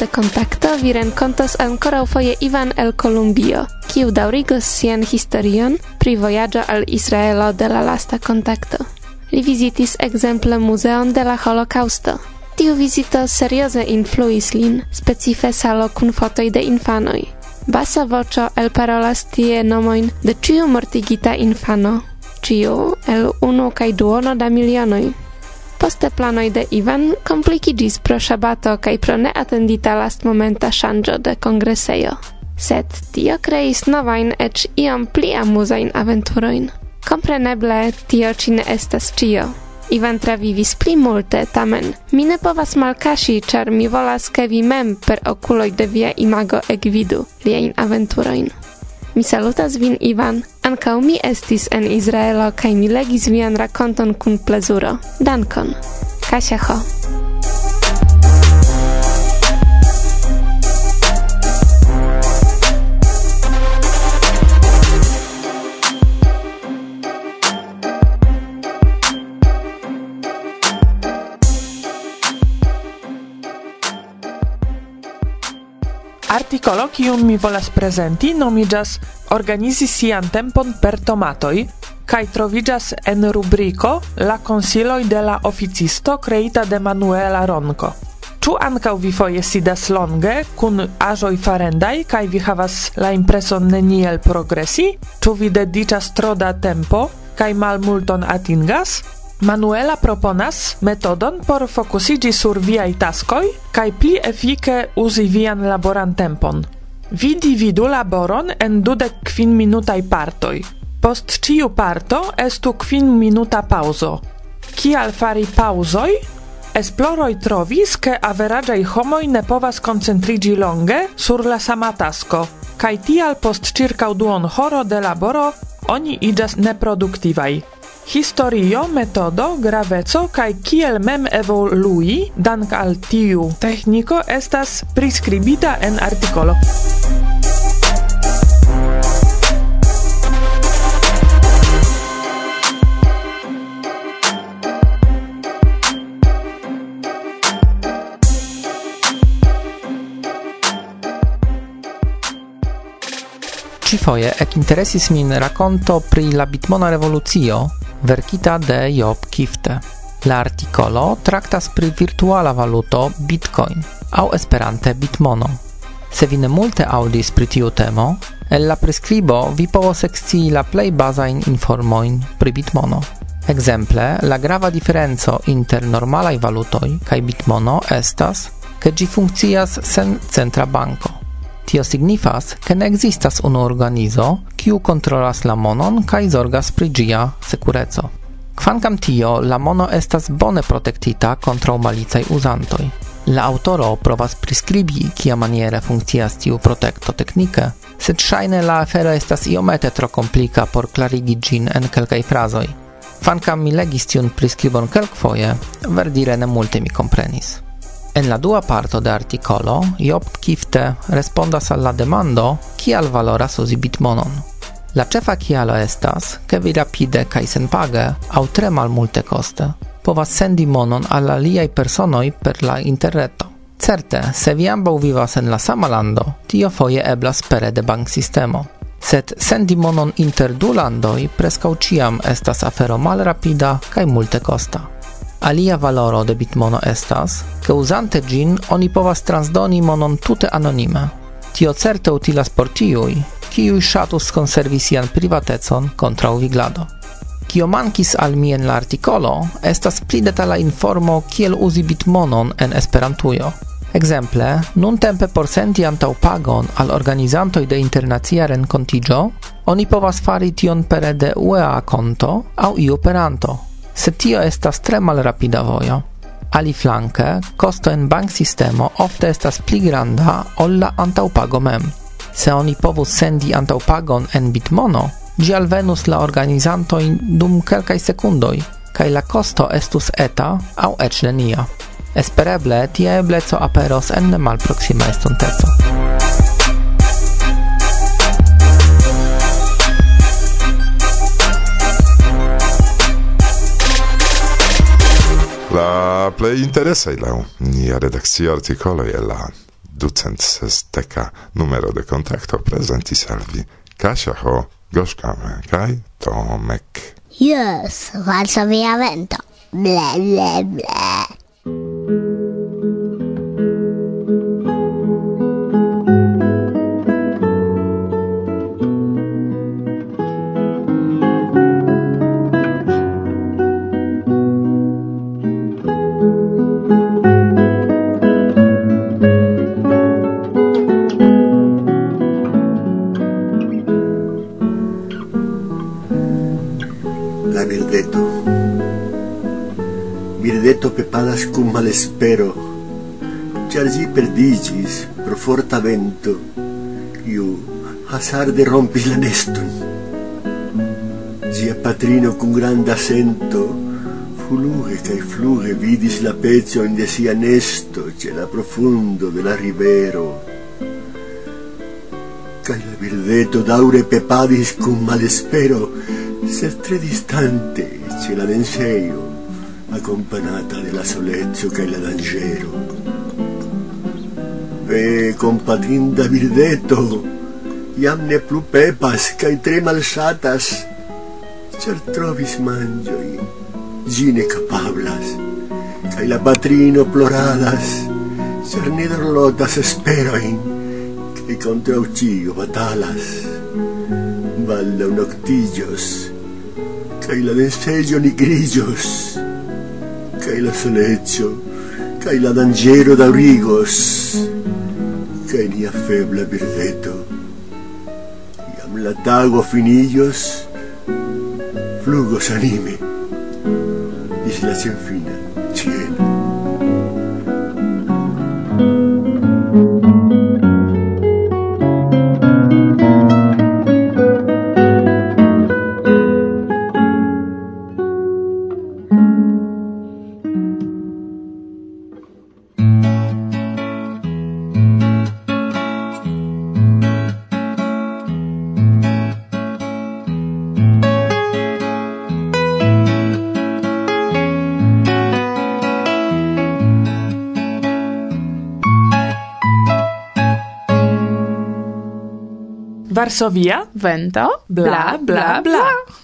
de 0.01 0.07
contacto 0.07 0.69
vi 0.83 0.93
renkontos 0.93 1.57
ankoraŭ 1.61 2.07
foje 2.07 2.35
Ivan 2.41 2.73
el 2.77 2.93
Columbio, 3.03 3.67
kiu 3.93 4.09
daŭrigos 4.11 4.65
sian 4.65 5.03
historion 5.05 5.77
pri 5.99 6.15
vojaĝo 6.17 6.63
al 6.75 6.85
Israelo 6.87 7.53
de 7.53 7.69
la 7.69 7.83
lasta 7.85 8.19
kontakto. 8.19 8.79
Li 9.33 9.43
vizitis 9.43 9.97
ekzemple 9.99 10.59
muzeon 10.59 11.13
de 11.13 11.25
la 11.25 11.37
holokausto. 11.45 12.17
Tiu 12.57 12.75
vizito 12.75 13.27
serioze 13.29 13.85
influis 13.87 14.55
lin, 14.55 14.81
specife 14.93 15.53
salo 15.53 15.89
kun 15.89 16.13
fotoj 16.13 16.49
de 16.51 16.63
infanoj. 16.63 17.21
Basa 17.67 18.05
voĉo 18.05 18.49
elparolas 18.57 19.27
tie 19.35 19.63
nomojn 19.63 20.11
de 20.23 20.35
ĉiu 20.35 20.67
mortigita 20.67 21.35
infano, 21.37 22.01
ĉiu 22.41 22.95
el 23.07 23.33
unu 23.41 23.71
kaj 23.71 23.93
duono 23.93 24.35
da 24.35 24.49
milionoj. 24.49 25.05
Poste 25.91 26.11
planoi 26.11 26.51
de 26.51 26.63
Ivan 26.71 27.15
complicigis 27.29 27.99
pro 27.99 28.19
shabato 28.19 28.77
cae 28.79 28.99
pro 28.99 29.17
neatendita 29.17 29.95
lastmomenta 29.99 30.71
shangio 30.71 31.19
de 31.19 31.35
congreseio. 31.35 32.13
Sed 32.57 32.87
tio 33.13 33.39
creis 33.43 33.83
novain 33.87 34.31
ec 34.39 34.69
iom 34.77 35.07
pli 35.07 35.35
amusain 35.35 35.91
aventuroin. 35.95 36.71
Compreneble, 37.09 37.81
tio 38.07 38.31
ĉi 38.31 38.55
ne 38.61 38.69
estas 38.77 39.11
cio. 39.19 39.49
Ivan 39.91 40.23
travivis 40.23 40.77
pli 40.79 40.95
multe, 40.97 41.43
tamen 41.53 41.93
mi 42.13 42.25
ne 42.25 42.39
povas 42.39 42.77
malkaŝi, 42.77 43.41
ĉar 43.41 43.75
mi 43.75 43.89
volas, 43.89 44.31
ke 44.31 44.47
vi 44.47 44.63
mem 44.63 44.95
per 45.07 45.27
okuloj 45.27 45.71
de 45.71 45.87
via 45.87 46.15
imago 46.17 46.63
ekvidu 46.69 47.25
liajn 47.45 47.73
aventurojn. 47.77 48.47
Mi 49.15 49.23
salutas 49.23 49.77
vin 49.77 49.97
Ivan. 50.01 50.43
Ankaŭ 50.63 51.01
mi 51.01 51.17
estis 51.25 51.69
en 51.73 51.87
Izraelo 51.93 52.51
kaj 52.57 52.75
mi 52.75 52.89
legis 52.89 53.27
vian 53.27 53.57
rakonton 53.57 54.15
kun 54.15 54.39
plezuro. 54.39 54.97
Dankon. 55.21 55.75
Kasia 56.31 56.59
Ho. 56.69 56.79
Articolo 76.31 76.85
kiun 76.95 77.25
mi 77.27 77.37
volas 77.43 77.71
prezenti 77.75 78.29
nomiĝas 78.39 78.91
Organizi 79.35 79.89
sian 79.91 80.29
tempon 80.31 80.77
per 80.83 81.01
tomatoj 81.03 81.65
kaj 82.13 82.21
troviĝas 82.37 82.93
en 83.13 83.27
rubriko 83.35 83.91
La 84.29 84.37
konsiloj 84.39 85.01
de 85.11 85.25
la 85.27 85.41
oficisto 85.51 86.17
kreita 86.23 86.65
de 86.71 86.79
Manuela 86.79 87.43
Ronko. 87.51 87.91
Ĉu 88.41 88.55
ankaŭ 88.69 88.95
vi 89.03 89.11
foje 89.13 89.43
sidas 89.43 89.89
longe 89.91 90.37
kun 90.57 90.79
aĵoj 91.11 91.35
farendaj 91.37 91.97
kaj 92.15 92.27
vi 92.27 92.47
havas 92.47 92.77
la 92.97 93.11
impreson 93.13 93.67
neniel 93.67 94.23
progresi? 94.23 94.93
Ĉu 95.21 95.35
vi 95.35 95.51
dediĉas 95.51 96.15
tro 96.15 96.37
da 96.39 96.53
tempo 96.53 97.09
kaj 97.35 97.55
malmulton 97.55 98.23
atingas? 98.23 99.01
Manuela 99.41 99.97
proponas 99.97 100.77
metodon 100.81 101.41
por 101.47 101.65
fokusigi 101.69 102.33
sur 102.33 102.59
viaj 102.61 102.93
taskoj 103.01 103.47
kaj 103.73 103.93
pli 104.01 104.19
efike 104.31 104.75
uzi 105.01 105.25
vian 105.33 105.63
laboran 105.65 106.13
tempon. 106.15 106.61
Vi 107.11 107.31
dividu 107.41 107.87
laboron 107.89 108.53
en 108.59 108.83
dudek 108.85 109.23
kvin 109.25 109.57
minutaj 109.57 110.03
partoj. 110.11 110.61
Post 111.01 111.39
ciu 111.41 111.71
parto 111.73 112.21
estu 112.37 112.73
kvin 112.73 113.09
minuta 113.19 113.63
pauzo. 113.63 114.21
Kial 114.77 115.13
fari 115.13 115.47
pauzoj? 115.57 116.13
Esploroj 116.77 117.33
trovis, 117.41 117.97
ke 117.97 118.19
averaĝaj 118.23 118.83
homoj 118.93 119.25
ne 119.27 119.43
povas 119.43 119.81
koncentriĝi 119.81 120.55
longe 120.57 121.01
sur 121.17 121.47
la 121.47 121.59
sama 121.59 121.93
tasko, 121.97 122.45
kaj 122.77 122.95
tial 123.09 123.41
post 123.41 123.73
ĉirkaŭ 123.73 124.15
duonhoro 124.15 124.85
de 124.85 125.01
laboro 125.01 125.51
oni 125.89 126.19
iĝas 126.21 126.61
neproduktivaj. 126.61 127.80
Historio, 128.07 128.89
metodo, 128.89 129.57
graveco 129.61 130.29
kai 130.33 130.55
kiel 130.63 130.99
mem 130.99 131.27
evolui 131.31 132.31
dank 132.35 132.73
al 132.73 132.97
tiu 132.99 133.51
tehniko 133.61 134.23
estas 134.27 134.81
priskribita 134.95 135.77
en 135.81 136.01
artikolo. 136.01 136.57
Cifoje, 153.91 154.31
ec 154.39 154.55
interesis 154.55 155.11
min 155.11 155.33
raconto 155.39 155.99
pri 155.99 156.31
la 156.33 156.47
Bitmona 156.47 156.91
revolucio, 156.91 157.57
verkita 158.03 158.59
de 158.59 158.89
Job 158.89 159.27
Kifte. 159.29 159.79
La 160.25 160.41
articolo 160.41 161.19
tractas 161.23 161.69
pri 161.69 161.93
virtuala 161.97 162.53
valuto 162.53 163.13
Bitcoin, 163.17 163.83
au 164.11 164.31
esperante 164.33 164.95
Bitmono. 164.95 165.49
Se 166.11 166.27
vi 166.27 166.37
ne 166.37 166.49
multe 166.49 166.85
audis 166.85 167.31
pri 167.31 167.47
tiu 167.47 167.71
temo, 167.71 168.19
el 168.49 168.67
la 168.67 168.77
prescribo 168.77 169.53
vi 169.55 169.69
povos 169.69 170.03
exci 170.03 170.51
la 170.51 170.65
plei 170.65 170.93
basain 170.93 171.41
informoin 171.47 172.19
pri 172.37 172.53
Bitmono. 172.53 173.01
Exemple, 173.47 174.19
la 174.21 174.37
grava 174.39 174.71
differenzo 174.71 175.41
inter 175.47 175.83
normalai 175.85 176.39
valutoi 176.39 176.99
kai 177.05 177.23
Bitmono 177.23 177.81
estas 177.89 178.51
che 178.79 178.93
gi 178.93 179.07
funkcias 179.07 179.81
sen 179.81 180.19
centra 180.31 180.67
banco. 180.67 181.10
Tio 181.71 181.85
signifas, 181.85 182.57
ke 182.67 182.75
ne 182.75 182.87
existas 182.87 183.41
unu 183.47 183.61
organizo, 183.63 184.39
kiu 184.57 184.79
kontrolas 184.79 185.45
la 185.45 185.55
monon 185.55 186.01
kaj 186.03 186.29
zorgas 186.29 186.73
pri 186.75 186.89
ĝia 186.89 187.21
sekureco. 187.47 188.09
Kvankam 188.59 188.97
tio, 188.99 189.37
la 189.41 189.59
mono 189.59 189.87
estas 189.93 190.27
bone 190.31 190.63
protektita 190.63 191.37
kontraŭ 191.37 191.77
malicaj 191.79 192.25
uzantoj. 192.31 192.89
La 193.27 193.47
autoro 193.47 193.95
provas 193.97 194.35
priskribi 194.35 195.07
kia 195.15 195.37
maniere 195.37 195.81
funkcias 195.81 196.37
tiu 196.43 196.59
protekto 196.59 197.13
teknike, 197.13 197.71
sed 197.99 198.19
ŝajne 198.19 198.67
la 198.67 198.83
afero 198.83 199.15
estas 199.15 199.47
iomete 199.47 199.95
tro 199.95 200.09
komplika 200.09 200.67
por 200.67 200.91
klarigi 200.91 201.39
ĝin 201.49 201.71
en 201.75 201.89
kelkaj 201.89 202.23
frazoj. 202.23 202.67
Kvankam 203.23 203.63
mi 203.63 203.79
legis 203.79 204.11
tiun 204.11 204.35
priskribon 204.37 204.89
kelkfoje, 204.89 205.55
verdire 205.89 206.37
ne 206.37 206.47
multe 206.47 206.81
mi 206.81 206.89
komprenis. 206.89 207.61
En 208.15 208.29
la 208.29 208.39
dua 208.39 208.61
parto 208.61 209.01
de 209.01 209.11
articolo, 209.11 209.81
Job 209.99 210.25
Kifte 210.41 210.97
respondas 211.09 211.71
al 211.71 211.83
la 211.83 211.93
demando 211.93 212.59
kial 212.77 213.09
valoras 213.09 213.59
uzi 213.59 213.77
bitmonon. 213.77 214.33
La 214.95 215.05
cefa 215.05 215.37
kialo 215.37 215.77
estas, 215.77 216.41
ke 216.47 216.59
vi 216.59 216.73
rapide 216.73 217.25
kaj 217.31 217.47
senpage 217.47 218.09
aŭ 218.29 218.47
tre 218.53 218.71
malmulte 218.71 219.23
koste 219.23 219.71
povas 220.03 220.29
sendi 220.29 220.67
monon 220.67 221.05
al 221.09 221.31
aliaj 221.31 221.69
personoj 221.69 222.33
per 222.43 222.63
la 222.63 222.81
interreto. 222.81 223.47
Certe, 223.79 224.23
se 224.35 224.55
vi 224.55 224.69
ambaŭ 224.69 224.99
vivas 224.99 225.37
en 225.37 225.51
la 225.51 225.59
sama 225.59 225.89
lando, 225.89 226.25
tio 226.47 226.71
foje 226.71 227.03
eblas 227.13 227.43
pere 227.49 227.71
de 227.71 227.83
banksistemo. 227.83 228.65
Sed 229.01 229.33
sendi 229.39 229.77
monon 229.77 230.13
inter 230.17 230.53
du 230.53 230.73
landoj 230.73 231.29
preskaŭ 231.37 231.75
ĉiam 231.87 232.21
estas 232.25 232.63
afero 232.63 232.99
malrapida 232.99 233.79
kaj 233.95 234.07
multe 234.07 234.41
costa. 234.41 234.81
Alia 235.41 235.77
valoro 235.77 236.25
de 236.25 236.35
bitmono 236.35 236.79
estas, 236.87 237.45
ke 237.67 237.73
uzante 237.73 238.21
gin 238.21 238.59
oni 238.69 238.89
povas 238.93 239.23
transdoni 239.23 239.81
monon 239.81 240.17
tute 240.17 240.49
anonime. 240.53 241.09
Tio 241.53 241.73
certe 241.73 242.11
utilas 242.13 242.51
por 242.51 242.69
tiuj, 242.69 243.15
kiuj 243.51 243.81
ŝatus 243.81 244.31
konservi 244.37 244.79
sian 244.79 245.09
privatecon 245.15 245.89
kontraŭ 245.97 246.35
viglado. 246.43 246.85
Kio 247.49 247.67
mankis 247.67 248.13
al 248.19 248.37
mi 248.37 248.53
en 248.55 248.67
la 248.67 248.77
artikolo 248.77 249.33
estas 249.63 250.03
pli 250.07 250.21
detala 250.21 250.57
informo 250.57 251.23
kiel 251.31 251.57
uzi 251.59 251.83
bitmonon 251.83 252.53
en 252.59 252.77
Esperantujo. 252.83 253.53
Ekzemple, 253.93 254.51
nuntempe 254.75 255.27
por 255.35 255.49
senti 255.49 255.85
antaŭ 255.85 256.13
pagon 256.21 256.69
al 256.77 256.93
organizantoj 256.95 257.65
de 257.67 257.81
internacia 257.81 258.47
renkontiĝo, 258.47 259.25
oni 259.73 259.87
povas 259.87 260.21
fari 260.21 260.53
tion 260.53 260.85
pere 260.85 261.13
de 261.15 261.33
UEA 261.37 261.81
konto 261.81 262.37
aŭ 262.57 262.73
iu 262.79 263.01
peranto 263.03 263.70
se 264.01 264.11
tio 264.11 264.41
estas 264.43 264.81
tre 264.81 265.01
malrapida 265.01 265.61
vojo. 265.63 266.03
Aliflanke, 266.51 267.41
costo 267.57 267.91
en 267.91 268.09
bank 268.09 268.31
sistemo 268.31 268.91
ofte 268.99 269.29
estas 269.29 269.59
pli 269.67 269.81
granda 269.81 270.39
ol 270.65 270.79
la 270.81 270.93
antaŭpago 270.97 271.61
mem. 271.61 271.85
Se 272.33 272.53
oni 272.53 272.75
povus 272.81 273.13
sendi 273.19 273.53
antaŭpagon 273.55 274.31
en 274.35 274.49
bitmono, 274.53 275.05
ĝi 275.37 275.55
alvenus 275.55 276.07
la 276.09 276.23
organizantojn 276.25 277.19
dum 277.43 277.61
kelkaj 277.61 277.99
sekundoj, 277.99 278.57
kaj 278.97 279.11
la 279.11 279.23
kosto 279.23 279.69
estus 279.77 280.09
eta 280.17 280.55
aŭ 280.77 280.95
eĉ 281.07 281.23
nenia. 281.29 281.67
Espereble 282.15 282.81
tia 282.97 283.19
ebleco 283.21 283.61
aperos 283.69 284.11
en 284.17 284.33
nemalproksima 284.33 285.13
estonteco. 285.13 285.77
La 295.71 296.33
plei 296.35 296.63
interesei 296.63 297.15
leu 297.17 297.45
nia 297.59 297.99
redakcia 297.99 298.51
artikolo 298.51 299.05
e 299.05 299.21
la 299.21 299.49
ducent 299.81 300.41
sesteca 300.41 301.31
numero 301.53 301.93
de 301.93 302.03
contacto 302.03 302.59
prezentis 302.59 303.25
al 303.29 303.45
vi 303.53 303.65
Kasia 303.97 304.35
Ho, 304.43 304.67
Gorzkame 304.91 305.61
kaj 305.71 305.95
Tomek. 306.19 307.15
Yes, 307.39 308.11
Varsovia 308.27 308.97
Vento. 308.99 309.39
Ble, 309.71 310.11
ble, 310.19 310.65
ble. 310.65 311.20
al 341.81 341.87
espero, 341.87 342.49
char 343.73 343.87
gi 343.89 344.07
perdigis 344.15 344.95
pro 345.25 345.37
forta 345.45 345.79
vento, 345.81 346.35
iu 347.25 347.47
hasarde 348.13 348.67
rompis 348.69 349.07
la 349.09 349.17
neston. 349.17 349.71
Gia 351.57 351.75
patrino 351.85 352.35
cun 352.37 352.53
granda 352.53 352.97
sento, 352.97 353.63
fluge 354.45 354.99
cae 355.07 355.23
fluge 355.33 355.73
vidis 355.73 356.21
la 356.21 356.35
pezzo 356.35 356.85
in 356.85 356.95
de 357.01 357.07
sia 357.07 357.33
nesto 357.33 358.13
ce 358.19 358.35
la 358.37 358.45
profundo 358.45 359.31
de 359.31 359.41
la 359.49 359.57
rivero. 359.57 360.27
Cae 362.61 362.83
la 362.91 362.97
birdeto 363.01 363.65
daure 363.65 364.05
pepadis 364.05 364.77
cun 364.77 365.01
malespero, 365.09 365.83
ser 366.45 366.77
tre 366.77 366.99
distante 366.99 367.89
ce 368.21 368.37
la 368.37 368.45
denseio 368.45 369.30
accompagnata 369.91 370.77
la 370.93 371.05
solezio 371.05 371.69
che 371.69 371.87
la 371.87 371.99
dangero. 371.99 373.09
E 374.87 375.35
compatinda 375.37 376.27
birdeto, 376.27 377.23
iam 377.97 378.27
ne 378.27 378.39
plu 378.41 378.63
pepas, 378.71 379.35
cae 379.37 379.61
tre 379.61 379.81
malsatas, 379.81 380.87
cer 381.79 382.01
trovis 382.11 382.57
mangioi, 382.59 383.39
gine 384.07 384.47
capablas, 384.47 385.37
cae 386.15 386.27
la 386.27 386.39
patrino 386.39 387.05
ploradas, 387.05 388.09
cer 388.67 388.91
ne 388.91 389.07
dorlotas 389.07 389.77
esperoin, 389.79 390.59
cae 391.39 391.57
contra 391.57 391.99
uccio 391.99 392.55
batalas. 392.55 393.31
Valda 394.67 395.07
un 395.07 395.19
octillos, 395.19 396.31
cae 397.23 397.43
la 397.43 397.55
densello 397.55 398.19
ni 398.19 398.35
grillos, 398.35 399.40
cae 400.51 400.61
la 400.61 400.73
solecio, 400.75 401.49
cae 402.19 402.41
la 402.43 402.51
danĝero 402.57 403.15
daŭrigos, 403.19 403.99
kaj 405.51 405.67
nia 405.71 405.93
febla 406.09 406.43
birdeto. 406.51 407.13
Jam 408.81 408.97
la 409.05 409.13
tago 409.27 409.63
finiĝos, 409.71 410.43
flugos 412.03 412.51
anime, 412.57 412.97
ĝis 414.43 414.59
la 414.67 414.75
senfina. 414.83 415.50
Varsovia, 453.31 453.87
vento, 453.93 454.65
bla 454.67 455.17
bla 455.23 455.61
bla. 455.63 455.63
bla. 455.63 456.20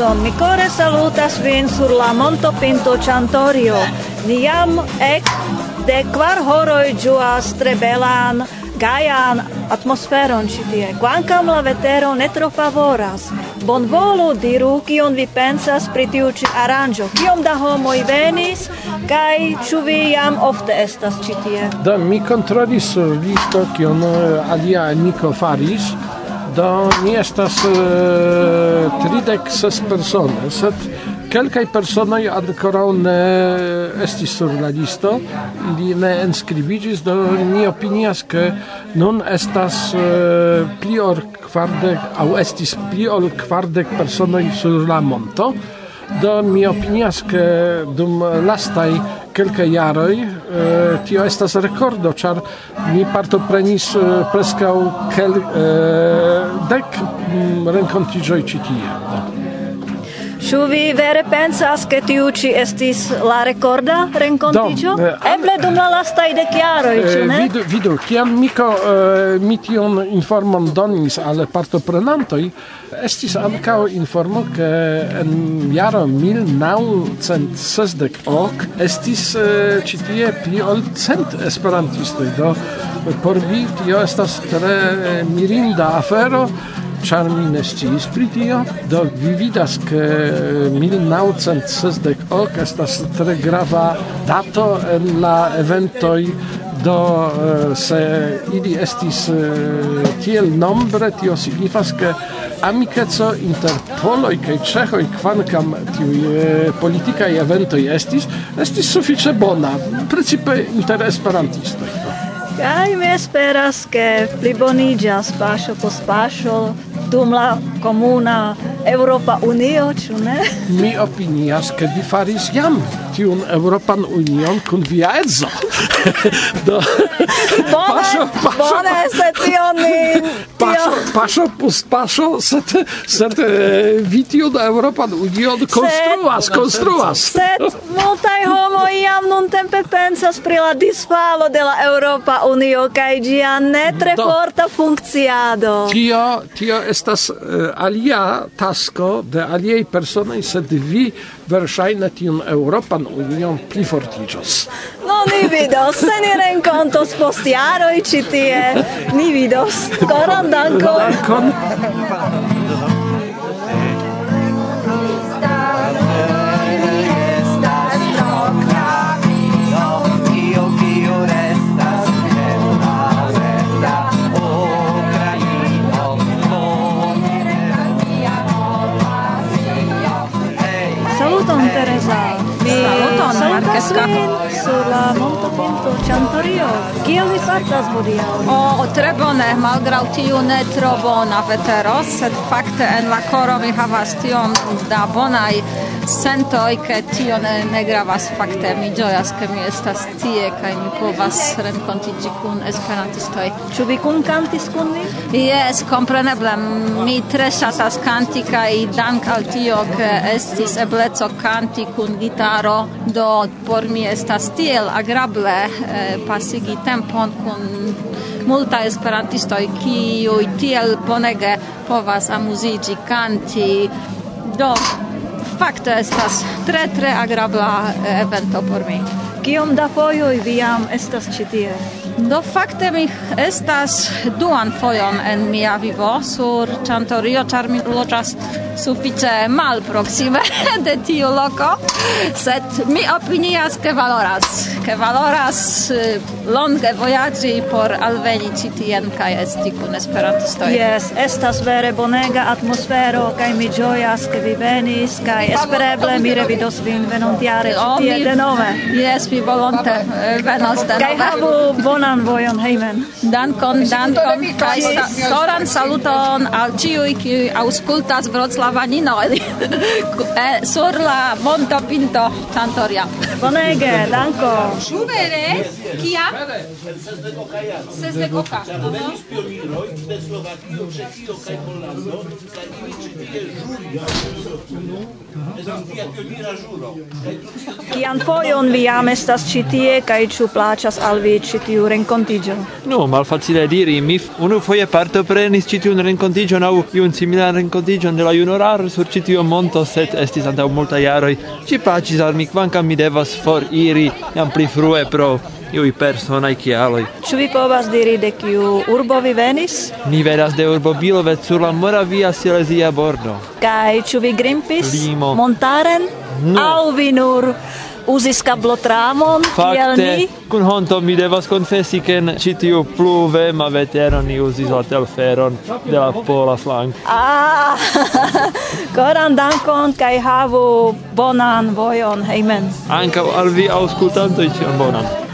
Parizon, 0.00 0.22
mi 0.22 0.32
core 0.38 0.68
salutas 0.68 1.38
vin 1.42 1.68
sur 1.68 1.90
la 1.90 2.12
monto 2.12 2.52
pinto 2.60 2.96
Chantorio. 2.96 3.76
Ni 4.26 4.42
jam 4.42 4.80
ec 4.98 5.24
de 5.86 6.04
kvar 6.12 6.38
horoj 6.40 6.94
ĝuas 7.02 7.52
tre 7.58 7.74
belan 7.76 8.40
gajan 8.80 9.42
atmosferon 9.68 10.48
ĉi 10.48 10.62
tie, 10.70 10.86
kvankam 11.00 11.50
la 11.52 11.60
vetero 11.60 12.14
ne 12.14 12.28
tro 12.32 12.48
favoras. 12.50 13.26
Bonvolu 13.68 14.30
diru 14.40 14.80
kion 14.86 15.14
vi 15.14 15.26
pensas 15.34 15.88
pri 15.92 16.06
tiu 16.08 16.30
ĉi 16.32 16.48
aranĝo, 16.62 17.10
kiom 17.18 17.42
da 17.44 17.58
homoj 17.60 17.98
venis 18.08 18.70
kaj 19.10 19.36
ĉu 19.68 19.82
vi 19.84 19.98
jam 20.14 20.38
ofte 20.40 20.80
estas 20.86 21.20
ĉi 21.26 21.36
tie? 21.44 21.68
Do 21.84 21.98
mi 21.98 22.22
kontrolis 22.24 22.94
listo 22.96 23.66
eh, 23.66 23.76
kion 23.76 24.00
eh, 24.08 24.54
alia 24.56 24.88
amiko 24.94 25.34
faris 25.42 25.92
do 26.56 26.88
ni 27.04 27.14
estas 27.16 27.56
uh, 27.64 28.90
tridek 29.02 29.50
ses 29.52 29.80
persone, 29.88 30.50
sed 30.50 30.74
kelkaj 31.30 31.66
personoj 31.72 32.24
ankoraŭ 32.34 32.86
ne 32.96 33.16
estis 34.04 34.34
sur 34.40 34.52
la 34.60 34.72
listo, 34.74 35.16
ili 35.72 35.94
ne 35.94 36.12
enskribiĝis, 36.24 37.04
do 37.06 37.14
ni 37.52 37.66
opinias 37.70 38.24
ke 38.26 38.48
nun 38.98 39.22
estas 39.26 39.82
uh, 39.94 40.66
pli 40.82 40.98
ol 41.02 41.22
kvardek 41.40 42.20
aŭ 42.24 42.30
estis 42.42 42.74
pli 42.90 43.08
ol 43.08 43.30
kvardek 43.44 43.96
personoj 43.98 44.46
sur 44.62 44.88
la 44.88 45.00
monto. 45.00 45.52
Do 46.20 46.40
mi 46.42 46.64
opinias 46.66 47.20
ke 47.22 47.42
dum 47.94 48.18
lastaj 48.46 48.90
kelkaj 49.34 49.68
jaroj 49.72 50.14
eh, 50.22 50.98
tio 51.08 51.24
estas 51.24 51.54
rekordo, 51.62 52.12
ĉar 52.12 52.40
mi 52.92 53.04
partoprenis 53.12 53.90
eh, 53.98 54.08
preskaŭ 54.32 54.74
kel, 55.14 55.36
eh, 55.38 56.56
dek 56.72 57.00
mm, 57.02 57.70
renkontiĝoj 57.76 58.42
ĉi 58.52 58.64
tie. 58.68 59.39
Ĉu 60.40 60.56
vi 60.70 60.94
vere 60.96 61.20
pensas 61.28 61.82
ke 61.90 61.98
tiu 62.06 62.30
ĉi 62.32 62.54
estis 62.62 63.12
la 63.28 63.42
rekorda 63.44 64.08
renkontiĝo? 64.22 64.94
Eh, 64.96 65.34
Eble 65.34 65.54
dum 65.60 65.74
la 65.76 65.88
lastaj 65.92 66.30
dek 66.38 66.54
jaroj, 66.56 66.96
eh, 66.96 67.04
ĉu 67.12 67.26
ne? 67.28 67.38
Vidu, 67.44 67.60
vidu 67.68 67.92
kiam 68.06 68.28
Miko 68.40 68.68
uh, 68.72 68.80
mi 69.44 69.56
tion 69.60 70.00
informon 70.06 70.72
donis 70.74 71.18
al 71.20 71.46
partoprenantoj, 71.52 72.50
estis 73.04 73.36
ankaŭ 73.36 73.88
informo 74.00 74.44
ke 74.56 74.70
en 75.20 75.30
jaro 75.76 76.06
1960 76.08 78.24
ok 78.32 78.64
estis 78.88 79.36
uh, 79.36 79.44
ĉi 79.84 79.96
tie 80.08 80.32
pli 80.40 80.64
ol 80.64 80.80
cent 80.96 81.36
esperantistoj 81.46 82.28
do 82.38 82.54
por 83.22 83.36
mi 83.50 83.66
tio 83.82 83.98
estas 84.02 84.40
tre 84.48 84.76
mirinda 85.30 85.86
afero 86.00 86.48
char 87.04 87.28
mi 87.30 87.50
ne 87.50 87.62
sciis 87.64 88.06
pri 88.14 88.28
tio. 88.34 88.64
Do 88.90 89.04
vi 89.14 89.34
vidas, 89.34 89.78
ke 89.88 90.00
eh, 90.00 90.70
1960 90.72 92.14
ok 92.30 92.62
estas 92.62 93.00
tre 93.16 93.36
grava 93.36 93.96
dato 94.26 94.78
en 94.94 95.20
la 95.20 95.50
eventoj 95.58 96.26
do 96.84 96.98
eh, 97.28 97.76
se 97.76 98.38
ili 98.52 98.76
estis 98.82 99.28
eh, 99.28 99.34
tiel 100.24 100.50
nombre 100.58 101.10
tio 101.20 101.36
signifas 101.36 101.92
ke 101.92 102.12
amikeco 102.62 103.32
inter 103.42 103.76
poloj 104.02 104.36
kaj 104.46 104.58
ĉeĥoj 104.72 105.04
kvankam 105.20 105.74
tiuj 105.96 106.72
politikaj 106.80 107.38
eventoj 107.44 107.82
estis 107.94 108.28
estis 108.60 108.92
sufiĉe 108.92 109.32
bona 109.32 109.72
precipe 110.10 110.56
inter 110.74 111.06
esperantistoj 111.08 111.88
kaj 112.60 112.96
mi 113.00 113.08
esperas 113.14 113.86
ke 113.92 114.06
pliboniĝas 114.40 115.32
paŝo 115.40 115.76
post 115.80 116.04
paŝo 116.08 116.56
Dumla 117.10 117.58
com 117.82 118.04
una 118.06 118.54
Europa 118.86 119.38
Unio, 119.42 119.92
ĉu 119.94 120.18
ne? 120.24 120.40
Mi 120.68 120.98
opinias, 120.98 121.72
ke 121.78 121.88
vi 121.96 122.02
faris 122.02 122.50
jam 122.54 122.80
tiun 123.16 123.42
Europan 123.50 124.04
Union 124.04 124.60
kun 124.70 124.84
via 124.88 125.10
edzo. 125.20 125.48
Do 126.66 126.80
bone, 127.72 127.94
paŝo, 127.94 128.26
paŝo, 128.42 128.58
bone, 128.58 128.94
se 129.12 129.28
tion 129.42 129.76
ni... 129.76 130.30
Paŝo, 130.60 130.92
paŝo, 131.14 131.46
post 131.58 131.86
paŝo, 131.90 132.28
sed, 132.44 132.74
sed 133.08 133.38
eh, 133.44 134.00
vi 134.12 134.22
tiun 134.24 134.56
Europan 134.62 135.12
Union 135.14 135.60
konstruas, 135.66 136.50
konstruas. 136.54 137.24
Sed 137.34 137.66
multaj 137.96 138.44
homoj 138.46 138.94
jam 139.02 139.28
nuntempe 139.30 139.82
pensas 139.90 140.40
pri 140.40 140.60
la 140.60 140.72
disfalo 140.74 141.48
de 141.48 141.64
la 141.64 141.76
Europa 141.84 142.40
Unio 142.48 142.88
kaj 142.94 143.20
ĝia 143.26 143.58
ne 143.64 143.86
tre 143.98 144.16
forta 144.16 144.68
funkciado. 144.68 145.74
Tio, 145.92 146.24
tio 146.56 146.80
estas 146.94 147.28
eh, 147.30 147.68
alia 147.76 148.22
ta 148.56 148.69
tasko 148.70 149.22
de 149.26 149.42
aliej 149.42 149.82
personoj, 149.90 150.38
sed 150.46 150.70
vi 150.70 151.08
verŝajne 151.50 152.06
tiun 152.14 152.38
Europan 152.52 153.02
Union 153.10 153.58
plifortiĝos. 153.72 154.68
No, 155.08 155.16
ni 155.30 155.40
vidos, 155.50 155.96
se 156.04 156.16
ni 156.22 156.30
renkontos 156.38 157.16
post 157.18 157.46
jaroj 157.50 157.96
ĉi 158.06 158.22
tie, 158.30 158.60
ni 159.18 159.32
vidos. 159.34 159.74
Koran 160.06 160.54
dankon! 160.54 161.02
Dankon! 161.02 161.50
Francesca 183.80 184.62
sur 184.62 184.86
la 184.88 185.14
monto 185.18 185.48
pinto 185.48 185.90
Chantorio. 186.06 186.66
Kiel 187.06 187.28
vi 187.32 187.38
fartas 187.46 187.86
hodiaŭ? 187.94 188.26
O, 188.44 188.56
oh, 188.56 188.82
tre 188.96 189.12
bone, 189.16 189.46
malgraŭ 189.62 190.02
tiu 190.16 190.42
ne 190.44 190.58
tro 190.74 190.90
bona 191.00 191.40
vetero, 191.48 191.94
sed 192.04 192.36
fakte 192.50 192.84
en 192.98 193.08
la 193.12 193.20
koro 193.30 193.56
mi 193.62 193.70
havas 193.78 194.12
tiom 194.20 194.52
da 194.90 195.06
bonaj 195.14 195.62
sentoj 196.06 196.76
ke 196.86 197.02
tio 197.10 197.38
ne, 197.38 197.64
ne 197.72 197.82
gravas 197.84 198.28
fakte. 198.38 198.74
Mi 198.80 198.90
ĝojas 198.96 199.32
ke 199.38 199.48
mi 199.52 199.62
estas 199.66 200.04
tie 200.22 200.50
kaj 200.60 200.72
mi 200.78 200.90
povas 200.98 201.40
renkontiĝi 201.64 202.32
kun 202.42 202.62
esperantistoj. 202.70 203.48
Ĉu 203.76 203.86
vi 203.88 203.98
kun 204.02 204.22
kantis 204.26 204.68
kun 204.74 204.92
ni 205.32 205.44
jes 205.46 205.82
kompreneble. 205.90 206.54
Mi 207.06 207.18
tre 207.32 207.50
ŝatas 207.54 208.00
kanti 208.04 208.44
kaj 208.48 208.70
dank 208.96 209.28
al 209.34 209.46
tio 209.52 209.82
ke 209.96 210.10
estis 210.34 210.76
ebleco 210.84 211.30
kanti 211.42 211.86
kun 211.96 212.18
gitaro. 212.20 212.78
Do 213.06 213.28
por 213.66 213.88
mi 213.88 214.06
estas 214.06 214.50
tiel 214.56 214.88
agrable 215.02 215.58
eh, 215.66 216.16
pasigi 216.26 216.78
tempon 216.84 217.36
kun 217.44 217.68
multa 218.46 218.80
esperantistoj 218.88 219.66
kiuj 219.82 220.46
tiel 220.58 220.96
bonege 221.06 221.54
povas 221.88 222.30
amuziĝi 222.30 222.96
kanti. 223.08 223.70
Do 224.58 224.74
fakte 225.60 225.92
estas 226.00 226.40
tre 226.66 226.86
tre 226.96 227.10
agrabla 227.12 227.92
eh, 227.92 228.20
evento 228.22 228.62
por 228.68 228.86
mi. 228.88 229.00
Kiom 229.44 229.74
da 229.76 229.88
fojoj 229.92 230.40
vi 230.44 230.56
jam 230.56 230.86
estas 230.92 231.28
ĉi 231.36 231.46
tie? 231.52 231.74
Do 232.28 232.42
fakte 232.42 232.90
mi 232.90 233.08
estas 233.36 234.10
duan 234.38 234.72
fojon 234.80 235.20
en 235.26 235.50
mia 235.50 235.76
vivo 235.76 236.20
sur 236.22 236.68
Chantorio, 236.86 237.44
ĉar 237.48 237.68
mi 237.68 237.80
loĝas 237.86 238.34
sufiĉe 238.80 239.48
malproksime 239.48 240.40
de 240.86 240.96
tiu 241.06 241.28
loko, 241.34 241.70
sed 242.36 242.86
mi 242.88 243.02
opinias 243.14 243.76
ke 243.82 243.92
valoras, 243.96 244.68
ke 244.84 244.96
valoras 245.00 245.60
eh, 245.90 246.20
longe 246.48 246.92
vojaĝi 246.98 247.52
por 247.70 247.92
alveni 248.08 248.50
ĉi 248.60 248.70
tien 248.78 249.08
kaj 249.18 249.30
esti 249.42 249.72
kun 249.76 249.96
esperantistoj. 249.98 250.70
Jes, 250.74 251.10
estas 251.24 251.60
vere 251.66 251.92
bonega 251.96 252.46
atmosfero 252.54 253.26
kaj 253.38 253.50
mi 253.58 253.68
ĝojas 253.76 254.26
ke 254.32 254.40
vi 254.44 254.54
venis 254.60 255.18
kaj 255.26 255.52
espereble 255.58 256.18
mi 256.24 256.34
revidos 256.38 256.80
vin 256.86 257.04
venontjare 257.10 257.74
ĉi 257.76 257.84
oh, 257.84 257.98
tie 258.00 258.18
denove. 258.24 258.68
Jes, 258.96 259.28
mi 259.32 259.42
volonte 259.44 259.96
eh, 260.00 260.40
venos 260.46 260.84
denove. 260.86 261.04
Kaj 261.04 261.14
havu 261.24 261.82
bonan 261.82 262.09
bonan 262.10 262.26
vojon 262.26 262.58
hejmen. 262.58 263.06
Dankon, 263.32 263.84
dankon, 263.90 264.44
kaj 264.58 264.78
koran 265.30 265.66
saluton 265.66 266.46
al 266.46 266.72
ĉiuj, 266.78 267.14
kiuj 267.22 267.50
aŭskultas 267.54 268.28
Vroclavaniloj 268.34 269.38
sur 270.72 270.98
la 270.98 271.36
montopinto 271.42 272.24
Santoria. 272.54 273.06
Bonege, 273.40 273.92
danko. 274.10 274.50
Ĉu 274.88 275.04
vere? 275.06 275.44
Kia? 276.02 276.26
Sesdek 278.00 278.34
oka. 278.34 278.64
Kian 287.92 288.20
fojon 288.26 288.70
vi 288.72 288.82
jam 288.82 289.08
estas 289.12 289.46
ĉi 289.50 289.62
tie 289.70 289.94
kaj 290.06 290.20
ĉu 290.34 290.48
plaĉas 290.54 290.98
al 291.08 291.20
vi 291.24 291.36
ĉi 291.48 291.60
tiu 291.66 291.86
rencontigio? 292.00 292.54
No, 292.84 293.06
malfacile 293.06 293.66
diri. 293.66 294.00
Mi 294.00 294.20
unu 294.38 294.60
foie 294.60 294.86
parto 294.86 295.22
prenis 295.24 295.66
citiun 295.66 296.00
rencontigio 296.02 296.58
nau 296.58 296.84
iun 296.92 297.12
similan 297.12 297.54
rencontigio 297.54 298.10
de 298.12 298.22
la 298.22 298.32
junorar 298.32 298.88
sur 298.90 299.06
citio 299.06 299.42
monto, 299.42 299.84
set 299.84 300.14
estis 300.14 300.46
antau 300.46 300.68
multa 300.68 300.98
iaroi. 300.98 301.36
Ci 301.66 301.78
pacis 301.78 302.20
al 302.20 302.34
mi, 302.34 302.46
quancam 302.46 302.86
mi 302.86 302.96
devas 302.96 303.34
for 303.36 303.64
iri 303.70 304.10
jam 304.34 304.50
pli 304.50 304.66
frue 304.66 305.04
pro 305.10 305.40
iui 305.72 305.92
personai 305.92 306.56
cialoi. 306.56 307.06
Ci 307.22 307.36
vi 307.36 307.48
povas 307.52 307.90
diri 307.90 308.16
de 308.18 308.32
kiu 308.32 308.82
urbo 308.88 309.20
vi 309.20 309.34
venis? 309.34 309.92
Mi 310.06 310.22
venas 310.22 310.56
de 310.56 310.66
urbo 310.66 310.94
Bilovec 310.94 311.44
sur 311.44 311.60
la 311.60 311.70
Moravia 311.70 312.32
Silesia 312.32 312.90
bordo. 312.90 313.36
Kaj 313.60 314.02
ĉu 314.02 314.20
vi 314.20 314.32
grimpis? 314.32 314.92
Limo. 314.92 315.34
Montaren? 315.34 316.08
No. 316.42 316.60
Au 316.60 316.90
vi 316.96 317.12
nur 317.12 317.54
uzis 318.06 318.42
kablotramon 318.42 319.44
kiel 319.56 319.96
ni? 319.96 320.28
Kun 320.48 320.62
honto 320.62 321.00
mi 321.00 321.16
devas 321.16 321.46
konfesi, 321.48 322.00
ke 322.00 322.20
ĉi 322.42 322.54
tiu 322.58 322.82
pluvema 322.96 323.68
vetero 323.68 324.22
ni 324.22 324.40
uzis 324.40 324.70
la 324.70 324.82
telferon 324.82 325.58
de 325.84 325.96
la 325.98 326.12
pola 326.12 326.56
flanko. 326.56 326.98
Ah, 327.06 327.78
koran 328.96 329.36
dankon 329.36 329.96
kaj 329.98 330.18
havu 330.18 330.94
bonan 331.16 331.74
vojon 331.76 332.24
hejmen. 332.26 332.70
Ankaŭ 333.00 333.26
al 333.40 333.52
vi 333.54 333.68
aŭskultantoj 333.70 334.50
ĉion 334.58 334.78
bonan. 334.78 335.29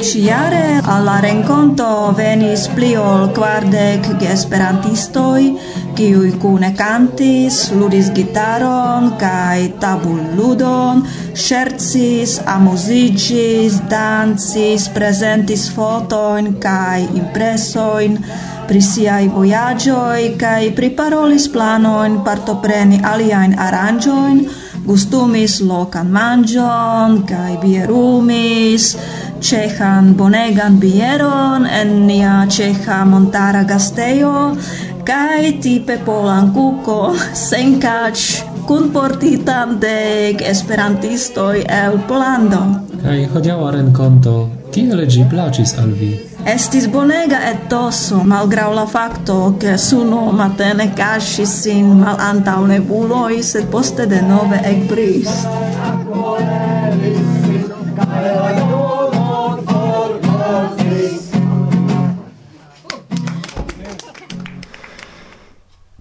Ciare 0.00 0.80
alla 0.84 1.18
renconto 1.18 2.12
venis 2.14 2.68
pli 2.68 2.94
ol 2.94 3.32
quardec 3.34 4.14
gesperantistoi, 4.16 5.58
kiui 5.98 6.36
cune 6.38 6.70
cantis, 6.78 7.72
ludis 7.74 8.12
gitaron, 8.14 9.16
cae 9.18 9.72
tabul 9.82 10.22
ludon, 10.38 11.02
scherzis, 11.34 12.38
amusigis, 12.46 13.80
dancis, 13.90 14.86
presentis 14.94 15.66
fotoin, 15.74 16.54
cae 16.62 17.02
impresoin, 17.18 18.20
pri 18.70 18.80
siai 18.80 19.26
voyagioi, 19.26 20.36
cae 20.38 20.70
priparolis 20.78 21.50
planoin 21.50 22.22
partopreni 22.22 23.02
aliaen 23.02 23.58
aranjoin, 23.58 24.46
gustumis 24.86 25.58
locan 25.60 26.08
mangion, 26.08 27.24
cae 27.28 27.58
bierumis, 27.60 28.94
cehan 29.40 30.14
bonegan 30.16 30.78
bieron 30.80 31.66
en 31.66 32.06
nia 32.06 32.46
ceha 32.50 33.04
montara 33.04 33.62
gasteo 33.64 34.56
kaj 35.04 35.60
tipe 35.62 35.96
polan 36.06 36.52
kuko 36.52 37.14
sen 37.48 37.80
kach 37.80 38.24
kun 38.68 38.90
portitan 38.92 39.80
de 39.80 40.36
esperantistoi 40.52 41.64
el 41.82 41.98
polando 42.08 42.62
Kaj 43.02 43.18
hodiaŭa 43.32 43.70
renkonto 43.76 44.32
kiel 44.74 45.04
ĝi 45.14 45.24
plaĉis 45.30 45.76
al 45.82 45.92
vi? 46.00 46.08
Estis 46.48 46.86
bonega 46.90 47.38
et 47.50 47.66
toso, 47.70 48.22
malgrau 48.32 48.74
la 48.74 48.86
facto 48.86 49.54
che 49.60 49.76
suno 49.78 50.20
matene 50.40 50.86
cascis 51.00 51.52
sin 51.62 51.92
mal 52.00 52.18
antau 52.30 52.66
nebuloi, 52.66 53.42
sed 53.42 53.68
poste 53.74 54.06
de 54.06 54.20
nove 54.22 54.58
ec 54.70 54.86
bris. 54.90 55.30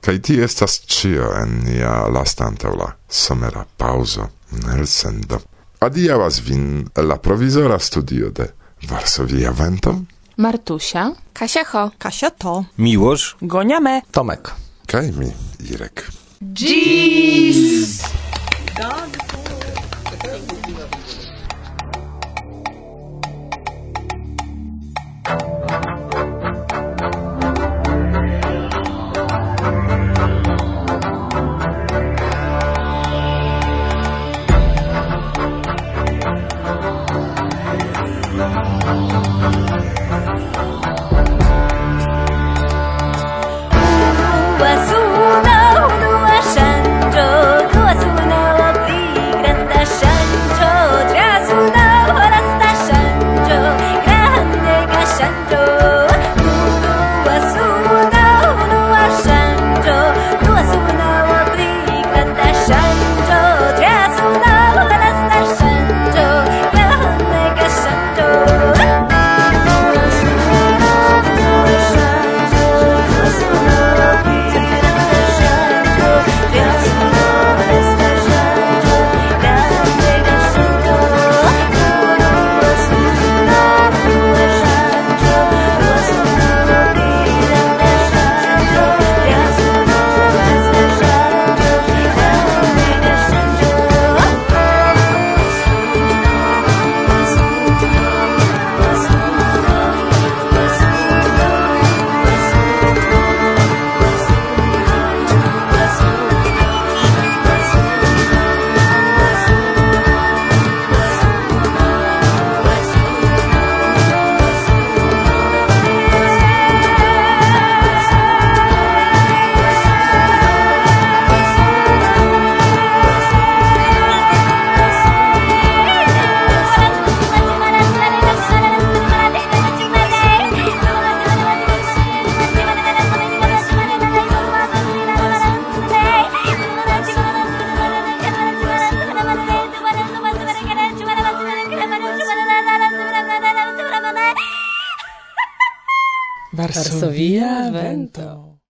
Kai 0.07 0.21
ti 0.23 0.37
estas 0.39 0.77
cio 0.87 1.33
en 1.35 1.57
nia 1.65 2.05
lastantaŭ 2.07 2.71
somera 3.11 3.65
pauzo 3.77 4.29
elsendo. 4.71 5.41
Adiaŭas 5.83 6.37
vin 6.47 6.87
la 6.95 7.17
provizora 7.19 7.75
studio 7.79 8.29
de 8.29 8.47
Varsovia 8.87 9.51
Vento. 9.51 9.97
Martusia, 10.37 11.11
Kasiecho, 11.33 11.91
Kasieto, 11.97 12.65
Miłosz, 12.77 13.35
Goniame, 13.41 14.01
Tomek. 14.11 14.53
Kaj 14.87 15.11
mi, 15.11 15.33
Irek. 15.59 16.07
Jeez! 16.55 17.99
Dog. 18.79 19.36